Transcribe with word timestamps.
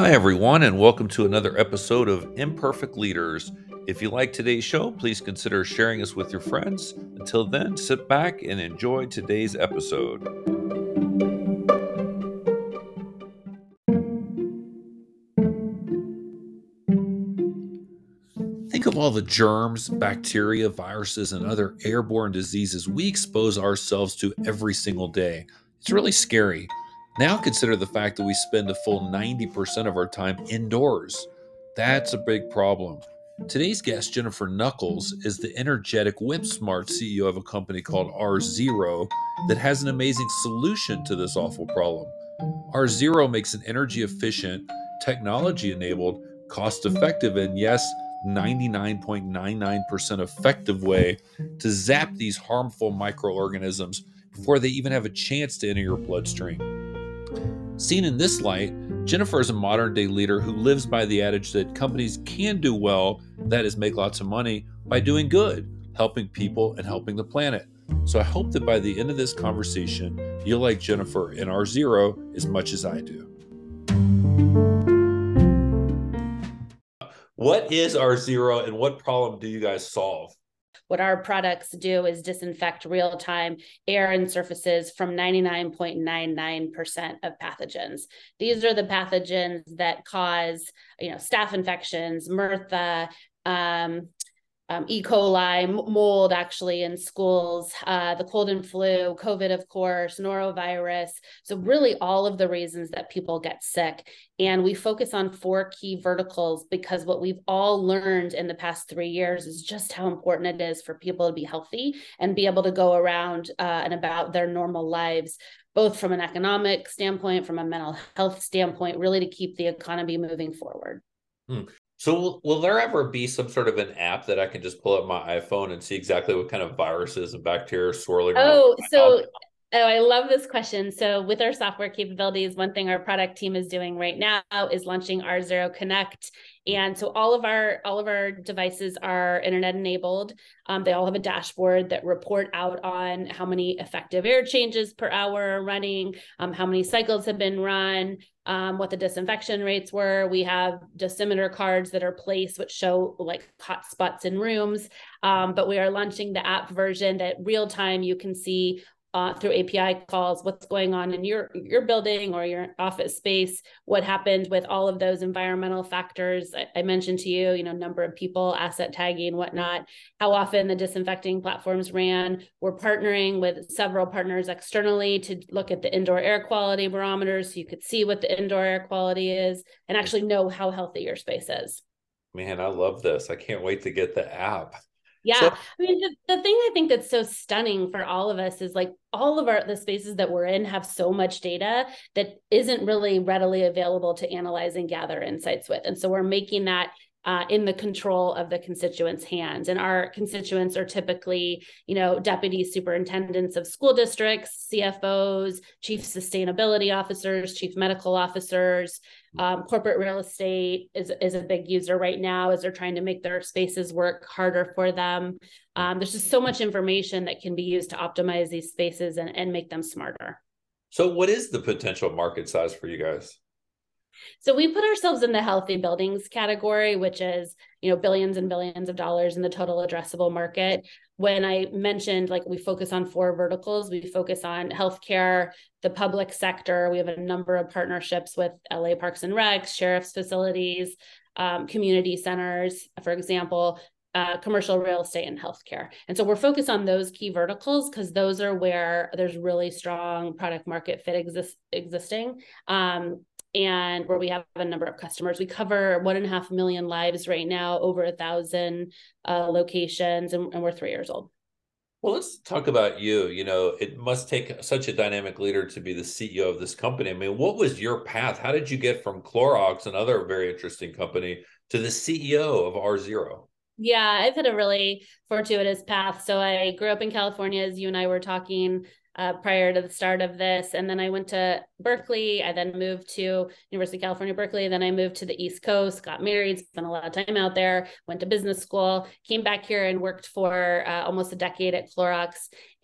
Hi, 0.00 0.12
everyone, 0.12 0.62
and 0.62 0.78
welcome 0.78 1.08
to 1.08 1.26
another 1.26 1.58
episode 1.58 2.08
of 2.08 2.30
Imperfect 2.36 2.96
Leaders. 2.96 3.50
If 3.88 4.00
you 4.00 4.10
like 4.10 4.32
today's 4.32 4.62
show, 4.62 4.92
please 4.92 5.20
consider 5.20 5.64
sharing 5.64 6.02
us 6.02 6.14
with 6.14 6.30
your 6.30 6.40
friends. 6.40 6.94
Until 7.18 7.44
then, 7.44 7.76
sit 7.76 8.08
back 8.08 8.44
and 8.44 8.60
enjoy 8.60 9.06
today's 9.06 9.56
episode. 9.56 10.22
Think 18.70 18.86
of 18.86 18.96
all 18.96 19.10
the 19.10 19.24
germs, 19.26 19.88
bacteria, 19.88 20.68
viruses, 20.68 21.32
and 21.32 21.44
other 21.44 21.74
airborne 21.82 22.30
diseases 22.30 22.88
we 22.88 23.08
expose 23.08 23.58
ourselves 23.58 24.14
to 24.14 24.32
every 24.46 24.74
single 24.74 25.08
day. 25.08 25.44
It's 25.80 25.90
really 25.90 26.12
scary. 26.12 26.68
Now 27.18 27.36
consider 27.36 27.74
the 27.74 27.86
fact 27.86 28.16
that 28.16 28.22
we 28.22 28.32
spend 28.32 28.70
a 28.70 28.76
full 28.76 29.00
90% 29.00 29.88
of 29.88 29.96
our 29.96 30.06
time 30.06 30.38
indoors. 30.48 31.26
That's 31.74 32.12
a 32.12 32.18
big 32.18 32.48
problem. 32.48 33.00
Today's 33.48 33.82
guest, 33.82 34.14
Jennifer 34.14 34.46
Nuckles, 34.46 35.06
is 35.24 35.36
the 35.36 35.52
energetic, 35.56 36.20
whip 36.20 36.46
smart 36.46 36.86
CEO 36.86 37.26
of 37.26 37.36
a 37.36 37.42
company 37.42 37.82
called 37.82 38.12
R 38.16 38.38
Zero 38.38 39.08
that 39.48 39.58
has 39.58 39.82
an 39.82 39.88
amazing 39.88 40.28
solution 40.42 41.02
to 41.06 41.16
this 41.16 41.34
awful 41.34 41.66
problem. 41.66 42.06
R 42.72 42.86
Zero 42.86 43.26
makes 43.26 43.52
an 43.52 43.64
energy 43.66 44.04
efficient, 44.04 44.70
technology 45.04 45.72
enabled, 45.72 46.22
cost 46.48 46.86
effective, 46.86 47.36
and 47.36 47.58
yes, 47.58 47.84
99.99% 48.28 50.20
effective 50.20 50.84
way 50.84 51.18
to 51.58 51.68
zap 51.68 52.14
these 52.14 52.36
harmful 52.36 52.92
microorganisms 52.92 54.04
before 54.36 54.60
they 54.60 54.68
even 54.68 54.92
have 54.92 55.04
a 55.04 55.10
chance 55.10 55.58
to 55.58 55.68
enter 55.68 55.80
your 55.80 55.96
bloodstream. 55.96 56.77
Seen 57.78 58.04
in 58.04 58.18
this 58.18 58.40
light, 58.40 58.74
Jennifer 59.04 59.38
is 59.38 59.50
a 59.50 59.52
modern 59.52 59.94
day 59.94 60.08
leader 60.08 60.40
who 60.40 60.50
lives 60.50 60.84
by 60.84 61.04
the 61.04 61.22
adage 61.22 61.52
that 61.52 61.76
companies 61.76 62.18
can 62.26 62.60
do 62.60 62.74
well, 62.74 63.20
that 63.46 63.64
is, 63.64 63.76
make 63.76 63.94
lots 63.94 64.20
of 64.20 64.26
money, 64.26 64.66
by 64.86 64.98
doing 64.98 65.28
good, 65.28 65.70
helping 65.94 66.26
people 66.26 66.74
and 66.74 66.84
helping 66.84 67.14
the 67.14 67.22
planet. 67.22 67.68
So 68.04 68.18
I 68.18 68.24
hope 68.24 68.50
that 68.50 68.66
by 68.66 68.80
the 68.80 68.98
end 68.98 69.10
of 69.10 69.16
this 69.16 69.32
conversation, 69.32 70.18
you'll 70.44 70.58
like 70.58 70.80
Jennifer 70.80 71.30
and 71.30 71.48
R 71.48 71.64
Zero 71.64 72.18
as 72.34 72.46
much 72.46 72.72
as 72.72 72.84
I 72.84 73.00
do. 73.00 73.28
What 77.36 77.70
is 77.70 77.94
R 77.94 78.16
Zero 78.16 78.64
and 78.64 78.76
what 78.76 78.98
problem 78.98 79.38
do 79.38 79.46
you 79.46 79.60
guys 79.60 79.88
solve? 79.88 80.34
What 80.88 81.00
our 81.00 81.18
products 81.18 81.70
do 81.70 82.06
is 82.06 82.22
disinfect 82.22 82.84
real 82.84 83.16
time 83.16 83.56
air 83.86 84.10
and 84.10 84.30
surfaces 84.30 84.90
from 84.90 85.10
99.99% 85.10 87.16
of 87.22 87.32
pathogens. 87.40 88.02
These 88.38 88.64
are 88.64 88.74
the 88.74 88.84
pathogens 88.84 89.62
that 89.76 90.04
cause, 90.04 90.64
you 90.98 91.10
know, 91.10 91.16
staph 91.16 91.52
infections, 91.52 92.28
MRSA, 92.28 93.08
um, 93.44 94.08
um, 94.68 94.84
E. 94.88 95.02
coli, 95.02 95.66
mold 95.66 96.32
actually 96.32 96.82
in 96.82 96.96
schools, 96.96 97.72
uh, 97.86 98.14
the 98.14 98.24
cold 98.24 98.50
and 98.50 98.66
flu, 98.66 99.16
COVID, 99.18 99.52
of 99.52 99.66
course, 99.68 100.20
norovirus. 100.20 101.10
So, 101.42 101.56
really, 101.56 101.96
all 102.00 102.26
of 102.26 102.38
the 102.38 102.48
reasons 102.48 102.90
that 102.90 103.10
people 103.10 103.40
get 103.40 103.62
sick. 103.62 104.06
And 104.38 104.62
we 104.62 104.74
focus 104.74 105.14
on 105.14 105.32
four 105.32 105.70
key 105.70 106.00
verticals 106.00 106.66
because 106.70 107.04
what 107.04 107.20
we've 107.20 107.40
all 107.48 107.84
learned 107.84 108.34
in 108.34 108.46
the 108.46 108.54
past 108.54 108.88
three 108.88 109.08
years 109.08 109.46
is 109.46 109.62
just 109.62 109.92
how 109.92 110.06
important 110.08 110.60
it 110.60 110.64
is 110.64 110.82
for 110.82 110.94
people 110.94 111.26
to 111.28 111.32
be 111.32 111.44
healthy 111.44 111.96
and 112.18 112.36
be 112.36 112.46
able 112.46 112.62
to 112.62 112.70
go 112.70 112.94
around 112.94 113.50
uh, 113.58 113.62
and 113.62 113.94
about 113.94 114.32
their 114.32 114.46
normal 114.46 114.88
lives 114.88 115.38
both 115.74 116.00
from 116.00 116.10
an 116.10 116.20
economic 116.20 116.88
standpoint, 116.88 117.46
from 117.46 117.60
a 117.60 117.64
mental 117.64 117.96
health 118.16 118.42
standpoint, 118.42 118.98
really 118.98 119.20
to 119.20 119.28
keep 119.28 119.56
the 119.56 119.68
economy 119.68 120.18
moving 120.18 120.52
forward. 120.52 121.02
Hmm. 121.48 121.62
So 121.98 122.14
will, 122.14 122.40
will, 122.44 122.60
there 122.60 122.80
ever 122.80 123.08
be 123.08 123.26
some 123.26 123.48
sort 123.48 123.66
of 123.66 123.76
an 123.78 123.90
app 123.92 124.26
that 124.26 124.38
I 124.38 124.46
can 124.46 124.62
just 124.62 124.80
pull 124.80 124.96
up 124.96 125.06
my 125.06 125.38
iPhone 125.38 125.72
and 125.72 125.82
see 125.82 125.96
exactly 125.96 126.34
what 126.34 126.48
kind 126.48 126.62
of 126.62 126.76
viruses 126.76 127.34
and 127.34 127.42
bacteria 127.42 127.90
are 127.90 127.92
swirling? 127.92 128.36
Oh, 128.38 128.76
so 128.88 129.24
oh, 129.72 129.82
I 129.82 129.98
love 129.98 130.28
this 130.28 130.46
question. 130.46 130.90
So 130.90 131.20
with 131.20 131.42
our 131.42 131.52
software 131.52 131.90
capabilities, 131.90 132.56
one 132.56 132.72
thing 132.72 132.88
our 132.88 132.98
product 132.98 133.36
team 133.36 133.54
is 133.54 133.68
doing 133.68 133.96
right 133.96 134.18
now 134.18 134.42
is 134.72 134.86
launching 134.86 135.20
R 135.22 135.42
Zero 135.42 135.68
Connect, 135.68 136.30
and 136.66 136.96
so 136.96 137.10
all 137.12 137.34
of 137.34 137.44
our 137.44 137.80
all 137.84 137.98
of 137.98 138.06
our 138.06 138.30
devices 138.30 138.96
are 139.02 139.40
internet 139.40 139.74
enabled. 139.74 140.32
Um, 140.66 140.84
they 140.84 140.92
all 140.92 141.04
have 141.04 141.14
a 141.14 141.18
dashboard 141.18 141.90
that 141.90 142.04
report 142.04 142.48
out 142.54 142.82
on 142.82 143.26
how 143.26 143.44
many 143.44 143.78
effective 143.78 144.24
air 144.24 144.44
changes 144.44 144.94
per 144.94 145.10
hour 145.10 145.58
are 145.58 145.64
running, 145.64 146.14
um, 146.38 146.52
how 146.52 146.66
many 146.66 146.82
cycles 146.82 147.26
have 147.26 147.38
been 147.38 147.60
run, 147.60 148.18
um, 148.46 148.78
what 148.78 148.90
the 148.90 148.96
disinfection 148.96 149.62
rates 149.62 149.92
were. 149.92 150.28
We 150.28 150.44
have 150.44 150.80
dosimeter 150.96 151.52
cards 151.52 151.90
that 151.90 152.02
are 152.02 152.12
placed, 152.12 152.58
which 152.58 152.70
show 152.70 153.16
like 153.18 153.48
hot 153.60 153.84
spots 153.84 154.24
in 154.24 154.38
rooms. 154.38 154.88
Um, 155.22 155.54
but 155.54 155.68
we 155.68 155.78
are 155.78 155.90
launching 155.90 156.32
the 156.32 156.46
app 156.46 156.70
version 156.70 157.18
that 157.18 157.36
real 157.40 157.66
time 157.66 158.02
you 158.02 158.16
can 158.16 158.34
see 158.34 158.82
uh, 159.14 159.34
through 159.34 159.58
API 159.58 160.04
calls, 160.08 160.44
what's 160.44 160.66
going 160.66 160.92
on 160.92 161.14
in 161.14 161.24
your 161.24 161.50
your 161.54 161.82
building 161.82 162.34
or 162.34 162.44
your 162.44 162.68
office 162.78 163.16
space, 163.16 163.62
what 163.86 164.04
happened 164.04 164.48
with 164.50 164.66
all 164.66 164.88
of 164.88 164.98
those 164.98 165.22
environmental 165.22 165.82
factors 165.82 166.52
I, 166.54 166.66
I, 166.78 166.82
mentioned 166.82 167.20
to 167.20 167.28
you, 167.28 167.52
you 167.52 167.62
know, 167.62 167.72
number 167.72 168.02
of 168.02 168.14
people, 168.14 168.54
asset 168.54 168.92
tagging, 168.92 169.34
whatnot, 169.34 169.86
how 170.20 170.32
often 170.32 170.68
the 170.68 170.74
disinfecting 170.74 171.40
platforms 171.40 171.90
ran. 171.90 172.42
We're 172.60 172.76
partnering 172.76 173.40
with 173.40 173.70
several 173.70 174.06
partners 174.06 174.48
externally 174.48 175.18
to 175.20 175.40
look 175.50 175.70
at 175.70 175.80
the 175.80 175.94
indoor 175.94 176.18
air 176.18 176.44
quality 176.44 176.88
barometers, 176.88 177.54
so 177.54 177.60
you 177.60 177.66
could 177.66 177.82
see 177.82 178.04
what 178.04 178.20
the 178.20 178.38
indoor 178.38 178.64
air 178.64 178.86
quality 178.88 179.32
is 179.32 179.64
and 179.88 179.96
actually 179.96 180.22
know 180.22 180.48
how 180.48 180.70
healthy 180.70 181.00
your 181.00 181.16
space 181.16 181.48
is. 181.48 181.82
Man, 182.34 182.60
I 182.60 182.66
love 182.66 183.02
this. 183.02 183.30
I 183.30 183.36
can't 183.36 183.62
wait 183.62 183.82
to 183.82 183.90
get 183.90 184.14
the 184.14 184.32
app. 184.32 184.74
Yeah. 185.28 185.40
So, 185.40 185.46
I 185.48 185.56
mean, 185.78 186.00
the, 186.00 186.36
the 186.36 186.42
thing 186.42 186.54
I 186.54 186.70
think 186.72 186.88
that's 186.88 187.10
so 187.10 187.22
stunning 187.22 187.90
for 187.90 188.02
all 188.02 188.30
of 188.30 188.38
us 188.38 188.62
is 188.62 188.74
like 188.74 188.92
all 189.12 189.38
of 189.38 189.46
our 189.46 189.62
the 189.66 189.76
spaces 189.76 190.16
that 190.16 190.30
we're 190.30 190.46
in 190.46 190.64
have 190.64 190.86
so 190.86 191.12
much 191.12 191.42
data 191.42 191.86
that 192.14 192.36
isn't 192.50 192.86
really 192.86 193.18
readily 193.18 193.64
available 193.64 194.14
to 194.14 194.32
analyze 194.32 194.74
and 194.74 194.88
gather 194.88 195.20
insights 195.20 195.68
with. 195.68 195.82
And 195.84 195.98
so 195.98 196.08
we're 196.08 196.22
making 196.22 196.64
that 196.64 196.92
uh, 197.28 197.44
in 197.50 197.66
the 197.66 197.74
control 197.74 198.32
of 198.32 198.48
the 198.48 198.58
constituents' 198.58 199.22
hands. 199.22 199.68
And 199.68 199.78
our 199.78 200.08
constituents 200.08 200.78
are 200.78 200.86
typically, 200.86 201.62
you 201.86 201.94
know, 201.94 202.18
deputy 202.18 202.64
superintendents 202.64 203.54
of 203.54 203.66
school 203.66 203.92
districts, 203.92 204.66
CFOs, 204.72 205.58
chief 205.82 206.00
sustainability 206.00 206.90
officers, 206.96 207.52
chief 207.52 207.76
medical 207.76 208.16
officers. 208.16 208.98
Um, 209.38 209.64
corporate 209.64 209.98
real 209.98 210.20
estate 210.20 210.88
is, 210.94 211.12
is 211.20 211.34
a 211.34 211.42
big 211.42 211.68
user 211.68 211.98
right 211.98 212.18
now 212.18 212.48
as 212.48 212.62
they're 212.62 212.72
trying 212.72 212.94
to 212.94 213.02
make 213.02 213.22
their 213.22 213.42
spaces 213.42 213.92
work 213.92 214.24
harder 214.26 214.72
for 214.74 214.90
them. 214.90 215.36
Um, 215.76 215.98
there's 215.98 216.12
just 216.12 216.30
so 216.30 216.40
much 216.40 216.62
information 216.62 217.26
that 217.26 217.42
can 217.42 217.54
be 217.54 217.64
used 217.64 217.90
to 217.90 217.96
optimize 217.96 218.48
these 218.48 218.70
spaces 218.70 219.18
and, 219.18 219.36
and 219.36 219.52
make 219.52 219.68
them 219.68 219.82
smarter. 219.82 220.40
So, 220.88 221.12
what 221.12 221.28
is 221.28 221.50
the 221.50 221.60
potential 221.60 222.08
market 222.08 222.48
size 222.48 222.74
for 222.74 222.86
you 222.86 222.96
guys? 222.96 223.38
So 224.40 224.54
we 224.54 224.72
put 224.72 224.84
ourselves 224.84 225.22
in 225.22 225.32
the 225.32 225.42
healthy 225.42 225.76
buildings 225.76 226.28
category, 226.28 226.96
which 226.96 227.20
is, 227.20 227.54
you 227.80 227.90
know, 227.90 227.96
billions 227.96 228.36
and 228.36 228.48
billions 228.48 228.88
of 228.88 228.96
dollars 228.96 229.36
in 229.36 229.42
the 229.42 229.48
total 229.48 229.86
addressable 229.86 230.32
market. 230.32 230.86
When 231.16 231.44
I 231.44 231.66
mentioned 231.72 232.30
like 232.30 232.46
we 232.46 232.58
focus 232.58 232.92
on 232.92 233.06
four 233.06 233.34
verticals, 233.36 233.90
we 233.90 234.02
focus 234.02 234.44
on 234.44 234.70
healthcare, 234.70 235.50
the 235.82 235.90
public 235.90 236.32
sector. 236.32 236.90
We 236.90 236.98
have 236.98 237.08
a 237.08 237.20
number 237.20 237.56
of 237.56 237.70
partnerships 237.70 238.36
with 238.36 238.52
LA 238.72 238.94
Parks 238.94 239.22
and 239.22 239.32
Recs, 239.32 239.74
sheriff's 239.74 240.12
facilities, 240.12 240.96
um, 241.36 241.66
community 241.66 242.16
centers, 242.16 242.88
for 243.02 243.12
example, 243.12 243.80
uh, 244.14 244.38
commercial 244.38 244.78
real 244.78 245.02
estate 245.02 245.26
and 245.28 245.38
healthcare. 245.38 245.88
And 246.08 246.16
so 246.16 246.24
we're 246.24 246.36
focused 246.36 246.70
on 246.70 246.84
those 246.84 247.10
key 247.10 247.30
verticals 247.30 247.88
because 247.88 248.12
those 248.12 248.40
are 248.40 248.54
where 248.54 249.10
there's 249.14 249.36
really 249.36 249.70
strong 249.70 250.36
product 250.36 250.66
market 250.66 251.02
fit 251.04 251.14
exist, 251.14 251.56
existing. 251.72 252.40
Um, 252.66 253.24
and 253.54 254.06
where 254.06 254.18
we 254.18 254.28
have 254.28 254.44
a 254.56 254.64
number 254.64 254.86
of 254.86 254.96
customers. 254.96 255.38
We 255.38 255.46
cover 255.46 256.00
one 256.00 256.16
and 256.16 256.26
a 256.26 256.28
half 256.28 256.50
million 256.50 256.86
lives 256.88 257.28
right 257.28 257.46
now, 257.46 257.78
over 257.78 258.04
a 258.04 258.12
thousand 258.12 258.92
uh, 259.26 259.48
locations, 259.48 260.32
and, 260.32 260.52
and 260.52 260.62
we're 260.62 260.72
three 260.72 260.90
years 260.90 261.10
old. 261.10 261.30
Well, 262.00 262.14
let's 262.14 262.38
talk 262.38 262.68
about 262.68 263.00
you. 263.00 263.26
You 263.26 263.42
know, 263.42 263.76
it 263.80 263.98
must 263.98 264.28
take 264.28 264.62
such 264.62 264.86
a 264.86 264.92
dynamic 264.92 265.40
leader 265.40 265.66
to 265.66 265.80
be 265.80 265.92
the 265.92 266.02
CEO 266.02 266.48
of 266.48 266.60
this 266.60 266.74
company. 266.74 267.10
I 267.10 267.14
mean, 267.14 267.36
what 267.36 267.56
was 267.56 267.80
your 267.80 268.04
path? 268.04 268.38
How 268.38 268.52
did 268.52 268.70
you 268.70 268.78
get 268.78 269.02
from 269.02 269.20
Clorox, 269.20 269.86
another 269.86 270.24
very 270.24 270.52
interesting 270.52 270.92
company, 270.92 271.42
to 271.70 271.78
the 271.78 271.88
CEO 271.88 272.68
of 272.68 272.76
R 272.76 272.98
Zero? 272.98 273.48
Yeah, 273.78 274.20
I've 274.22 274.34
had 274.34 274.46
a 274.46 274.54
really 274.54 275.06
fortuitous 275.28 275.82
path. 275.82 276.24
So 276.24 276.38
I 276.38 276.74
grew 276.76 276.88
up 276.88 277.02
in 277.02 277.10
California, 277.10 277.64
as 277.64 277.78
you 277.78 277.88
and 277.88 277.96
I 277.96 278.06
were 278.06 278.20
talking 278.20 278.86
uh, 279.18 279.32
prior 279.34 279.72
to 279.72 279.82
the 279.82 279.90
start 279.90 280.22
of 280.22 280.38
this. 280.38 280.74
And 280.74 280.88
then 280.88 281.00
I 281.00 281.10
went 281.10 281.28
to 281.28 281.60
Berkeley. 281.80 282.42
I 282.42 282.52
then 282.52 282.78
moved 282.78 283.12
to 283.16 283.50
University 283.70 283.96
of 283.98 284.02
California, 284.02 284.32
Berkeley. 284.32 284.68
Then 284.68 284.82
I 284.82 284.92
moved 284.92 285.16
to 285.16 285.26
the 285.26 285.42
East 285.42 285.62
Coast, 285.62 286.04
got 286.04 286.22
married, 286.22 286.60
spent 286.60 286.86
a 286.86 286.90
lot 286.90 287.04
of 287.04 287.12
time 287.12 287.36
out 287.36 287.56
there, 287.56 287.88
went 288.06 288.20
to 288.20 288.26
business 288.26 288.62
school, 288.62 289.08
came 289.26 289.42
back 289.42 289.66
here 289.66 289.84
and 289.86 290.00
worked 290.00 290.28
for 290.28 290.84
uh, 290.86 291.02
almost 291.02 291.32
a 291.32 291.36
decade 291.36 291.74
at 291.74 291.90
Clorox. 291.90 292.34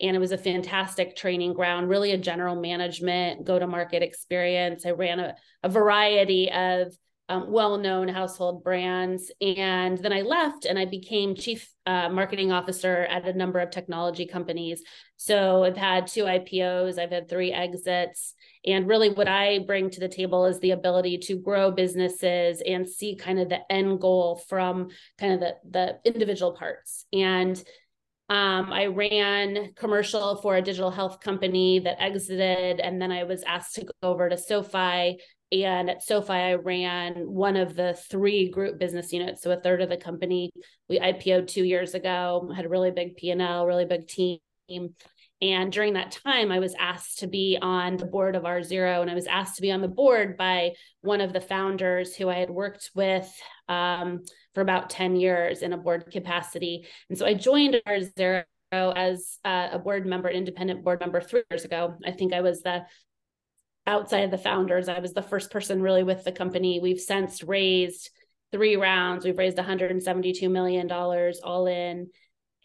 And 0.01 0.13
it 0.15 0.19
was 0.19 0.33
a 0.33 0.37
fantastic 0.37 1.15
training 1.15 1.53
ground, 1.53 1.89
really 1.89 2.11
a 2.11 2.17
general 2.17 2.57
management, 2.57 3.45
go 3.45 3.57
to 3.57 3.65
market 3.65 4.03
experience. 4.03 4.85
I 4.85 4.91
ran 4.91 5.21
a, 5.21 5.35
a 5.63 5.69
variety 5.69 6.51
of 6.51 6.93
um, 7.29 7.51
well-known 7.51 8.07
household 8.07 8.63
brands. 8.63 9.31
And 9.41 9.97
then 9.97 10.13
i 10.13 10.21
left 10.21 10.65
and 10.65 10.77
i 10.77 10.85
became 10.85 11.35
chief 11.35 11.71
uh, 11.85 12.09
marketing 12.09 12.51
officer 12.51 13.05
at 13.09 13.27
a 13.27 13.33
number 13.33 13.59
of 13.59 13.71
technology 13.71 14.25
companies. 14.25 14.81
So 15.17 15.63
i've 15.63 15.77
had 15.77 16.07
two 16.07 16.23
ipos 16.23 16.99
i've 16.99 17.11
had 17.11 17.29
three 17.29 17.51
exits. 17.51 18.33
And 18.65 18.87
really 18.87 19.09
what 19.09 19.27
i 19.27 19.59
bring 19.59 19.89
to 19.91 19.99
the 19.99 20.09
table 20.09 20.45
is 20.45 20.59
the 20.59 20.71
ability 20.71 21.19
to 21.19 21.37
grow 21.37 21.71
businesses 21.71 22.61
and 22.65 22.87
see 22.87 23.15
kind 23.15 23.39
of 23.39 23.49
the 23.49 23.59
end 23.71 23.99
goal 23.99 24.41
from 24.47 24.89
kind 25.17 25.33
of 25.33 25.39
the, 25.39 25.55
the 25.69 25.99
individual 26.13 26.53
parts. 26.53 27.05
And 27.11 27.61
um, 28.27 28.73
I 28.73 28.87
ran 28.87 29.73
commercial 29.75 30.37
for 30.37 30.55
a 30.55 30.61
digital 30.61 30.89
health 30.89 31.19
company 31.19 31.77
that 31.79 32.01
exited, 32.01 32.79
and 32.79 32.99
then 32.99 33.11
I 33.11 33.23
was 33.23 33.43
asked 33.43 33.75
to 33.75 33.85
go 33.85 33.93
over 34.01 34.29
to 34.29 34.35
SoFi 34.35 35.19
and 35.63 35.89
at 35.89 36.03
SoFi, 36.03 36.33
I 36.33 36.53
ran 36.55 37.13
one 37.31 37.55
of 37.55 37.75
the 37.75 37.93
three 38.09 38.49
group 38.49 38.79
business 38.79 39.13
units. 39.13 39.41
So 39.41 39.51
a 39.51 39.59
third 39.59 39.81
of 39.81 39.89
the 39.89 39.97
company. 39.97 40.51
We 40.89 40.99
IPO'd 40.99 41.47
two 41.47 41.63
years 41.63 41.93
ago, 41.93 42.51
had 42.55 42.65
a 42.65 42.69
really 42.69 42.91
big 42.91 43.15
P&L, 43.15 43.65
really 43.65 43.85
big 43.85 44.07
team. 44.07 44.39
And 45.41 45.71
during 45.71 45.93
that 45.93 46.17
time, 46.23 46.51
I 46.51 46.59
was 46.59 46.75
asked 46.79 47.19
to 47.19 47.27
be 47.27 47.57
on 47.61 47.97
the 47.97 48.05
board 48.05 48.35
of 48.35 48.45
R 48.45 48.63
Zero, 48.63 49.01
and 49.01 49.11
I 49.11 49.15
was 49.15 49.27
asked 49.27 49.57
to 49.57 49.61
be 49.61 49.71
on 49.71 49.81
the 49.81 49.87
board 49.87 50.37
by 50.37 50.71
one 51.01 51.21
of 51.21 51.33
the 51.33 51.41
founders 51.41 52.15
who 52.15 52.29
I 52.29 52.35
had 52.35 52.49
worked 52.49 52.91
with 52.95 53.29
um, 53.67 54.23
for 54.53 54.61
about 54.61 54.89
10 54.89 55.17
years 55.17 55.61
in 55.61 55.73
a 55.73 55.77
board 55.77 56.09
capacity. 56.11 56.87
And 57.09 57.17
so 57.17 57.25
I 57.25 57.33
joined 57.33 57.81
R 57.85 57.99
Zero 58.01 58.45
as 58.71 59.37
uh, 59.43 59.69
a 59.73 59.79
board 59.79 60.05
member, 60.05 60.29
independent 60.29 60.83
board 60.83 61.01
member 61.01 61.21
three 61.21 61.43
years 61.51 61.65
ago. 61.65 61.95
I 62.05 62.11
think 62.11 62.33
I 62.33 62.41
was 62.41 62.61
the 62.61 62.85
outside 63.87 64.23
of 64.23 64.31
the 64.31 64.37
founders. 64.37 64.89
I 64.89 64.99
was 64.99 65.13
the 65.13 65.21
first 65.21 65.51
person 65.51 65.81
really 65.81 66.03
with 66.03 66.23
the 66.23 66.31
company. 66.31 66.79
We've 66.79 66.99
since 66.99 67.43
raised 67.43 68.09
three 68.51 68.75
rounds. 68.75 69.25
We've 69.25 69.37
raised 69.37 69.57
$172 69.57 70.49
million 70.49 70.91
all 70.91 71.67
in 71.67 72.09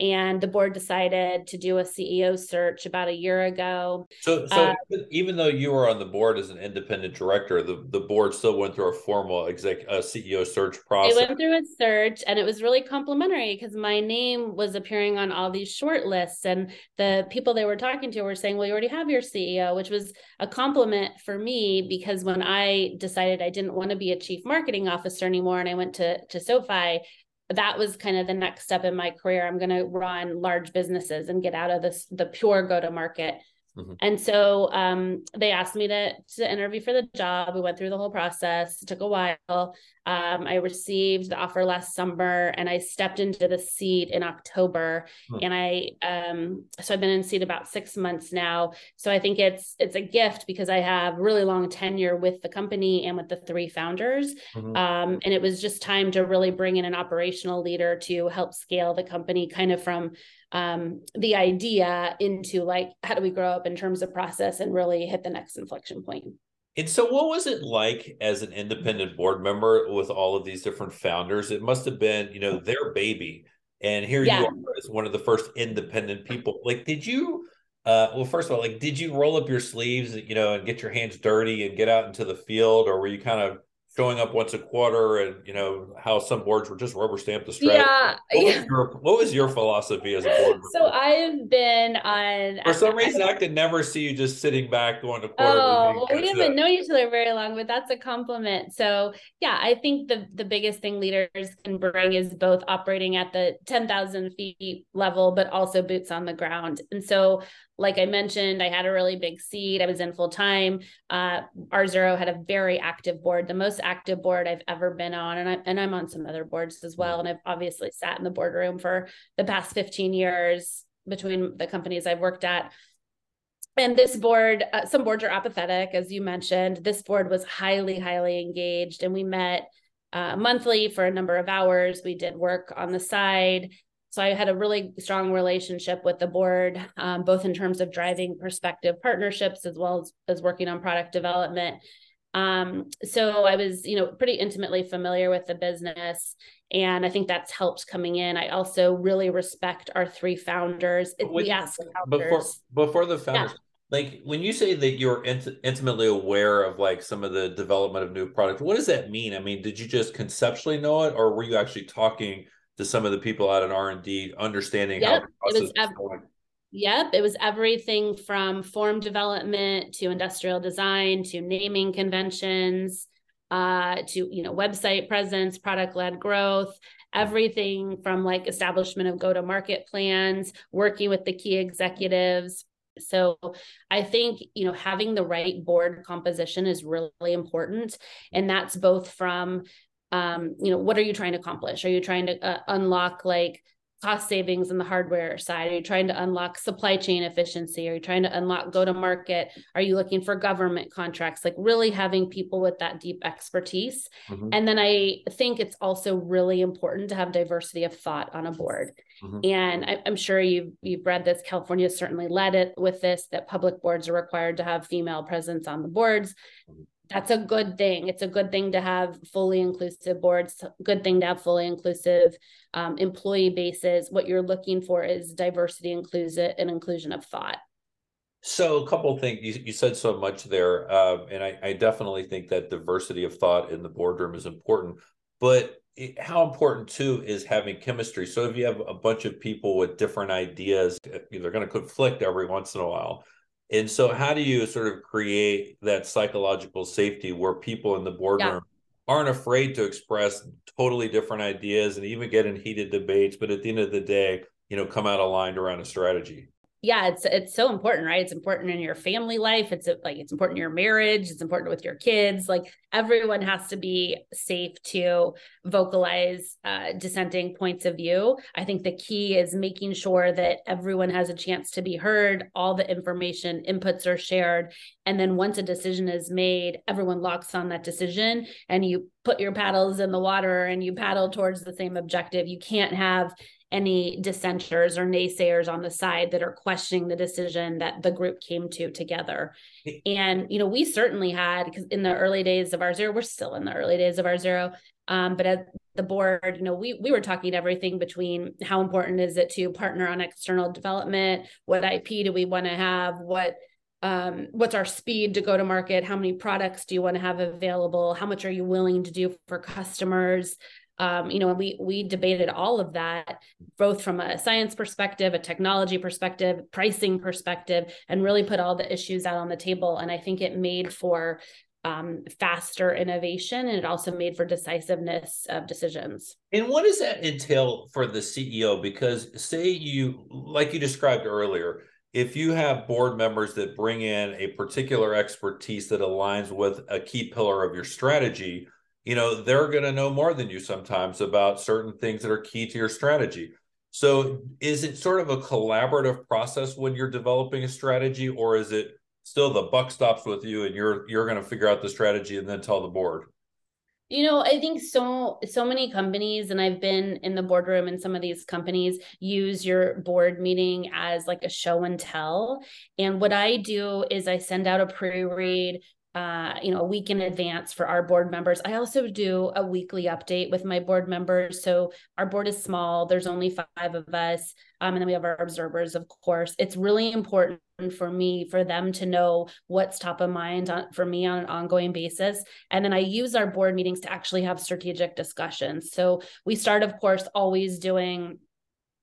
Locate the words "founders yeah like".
153.19-154.21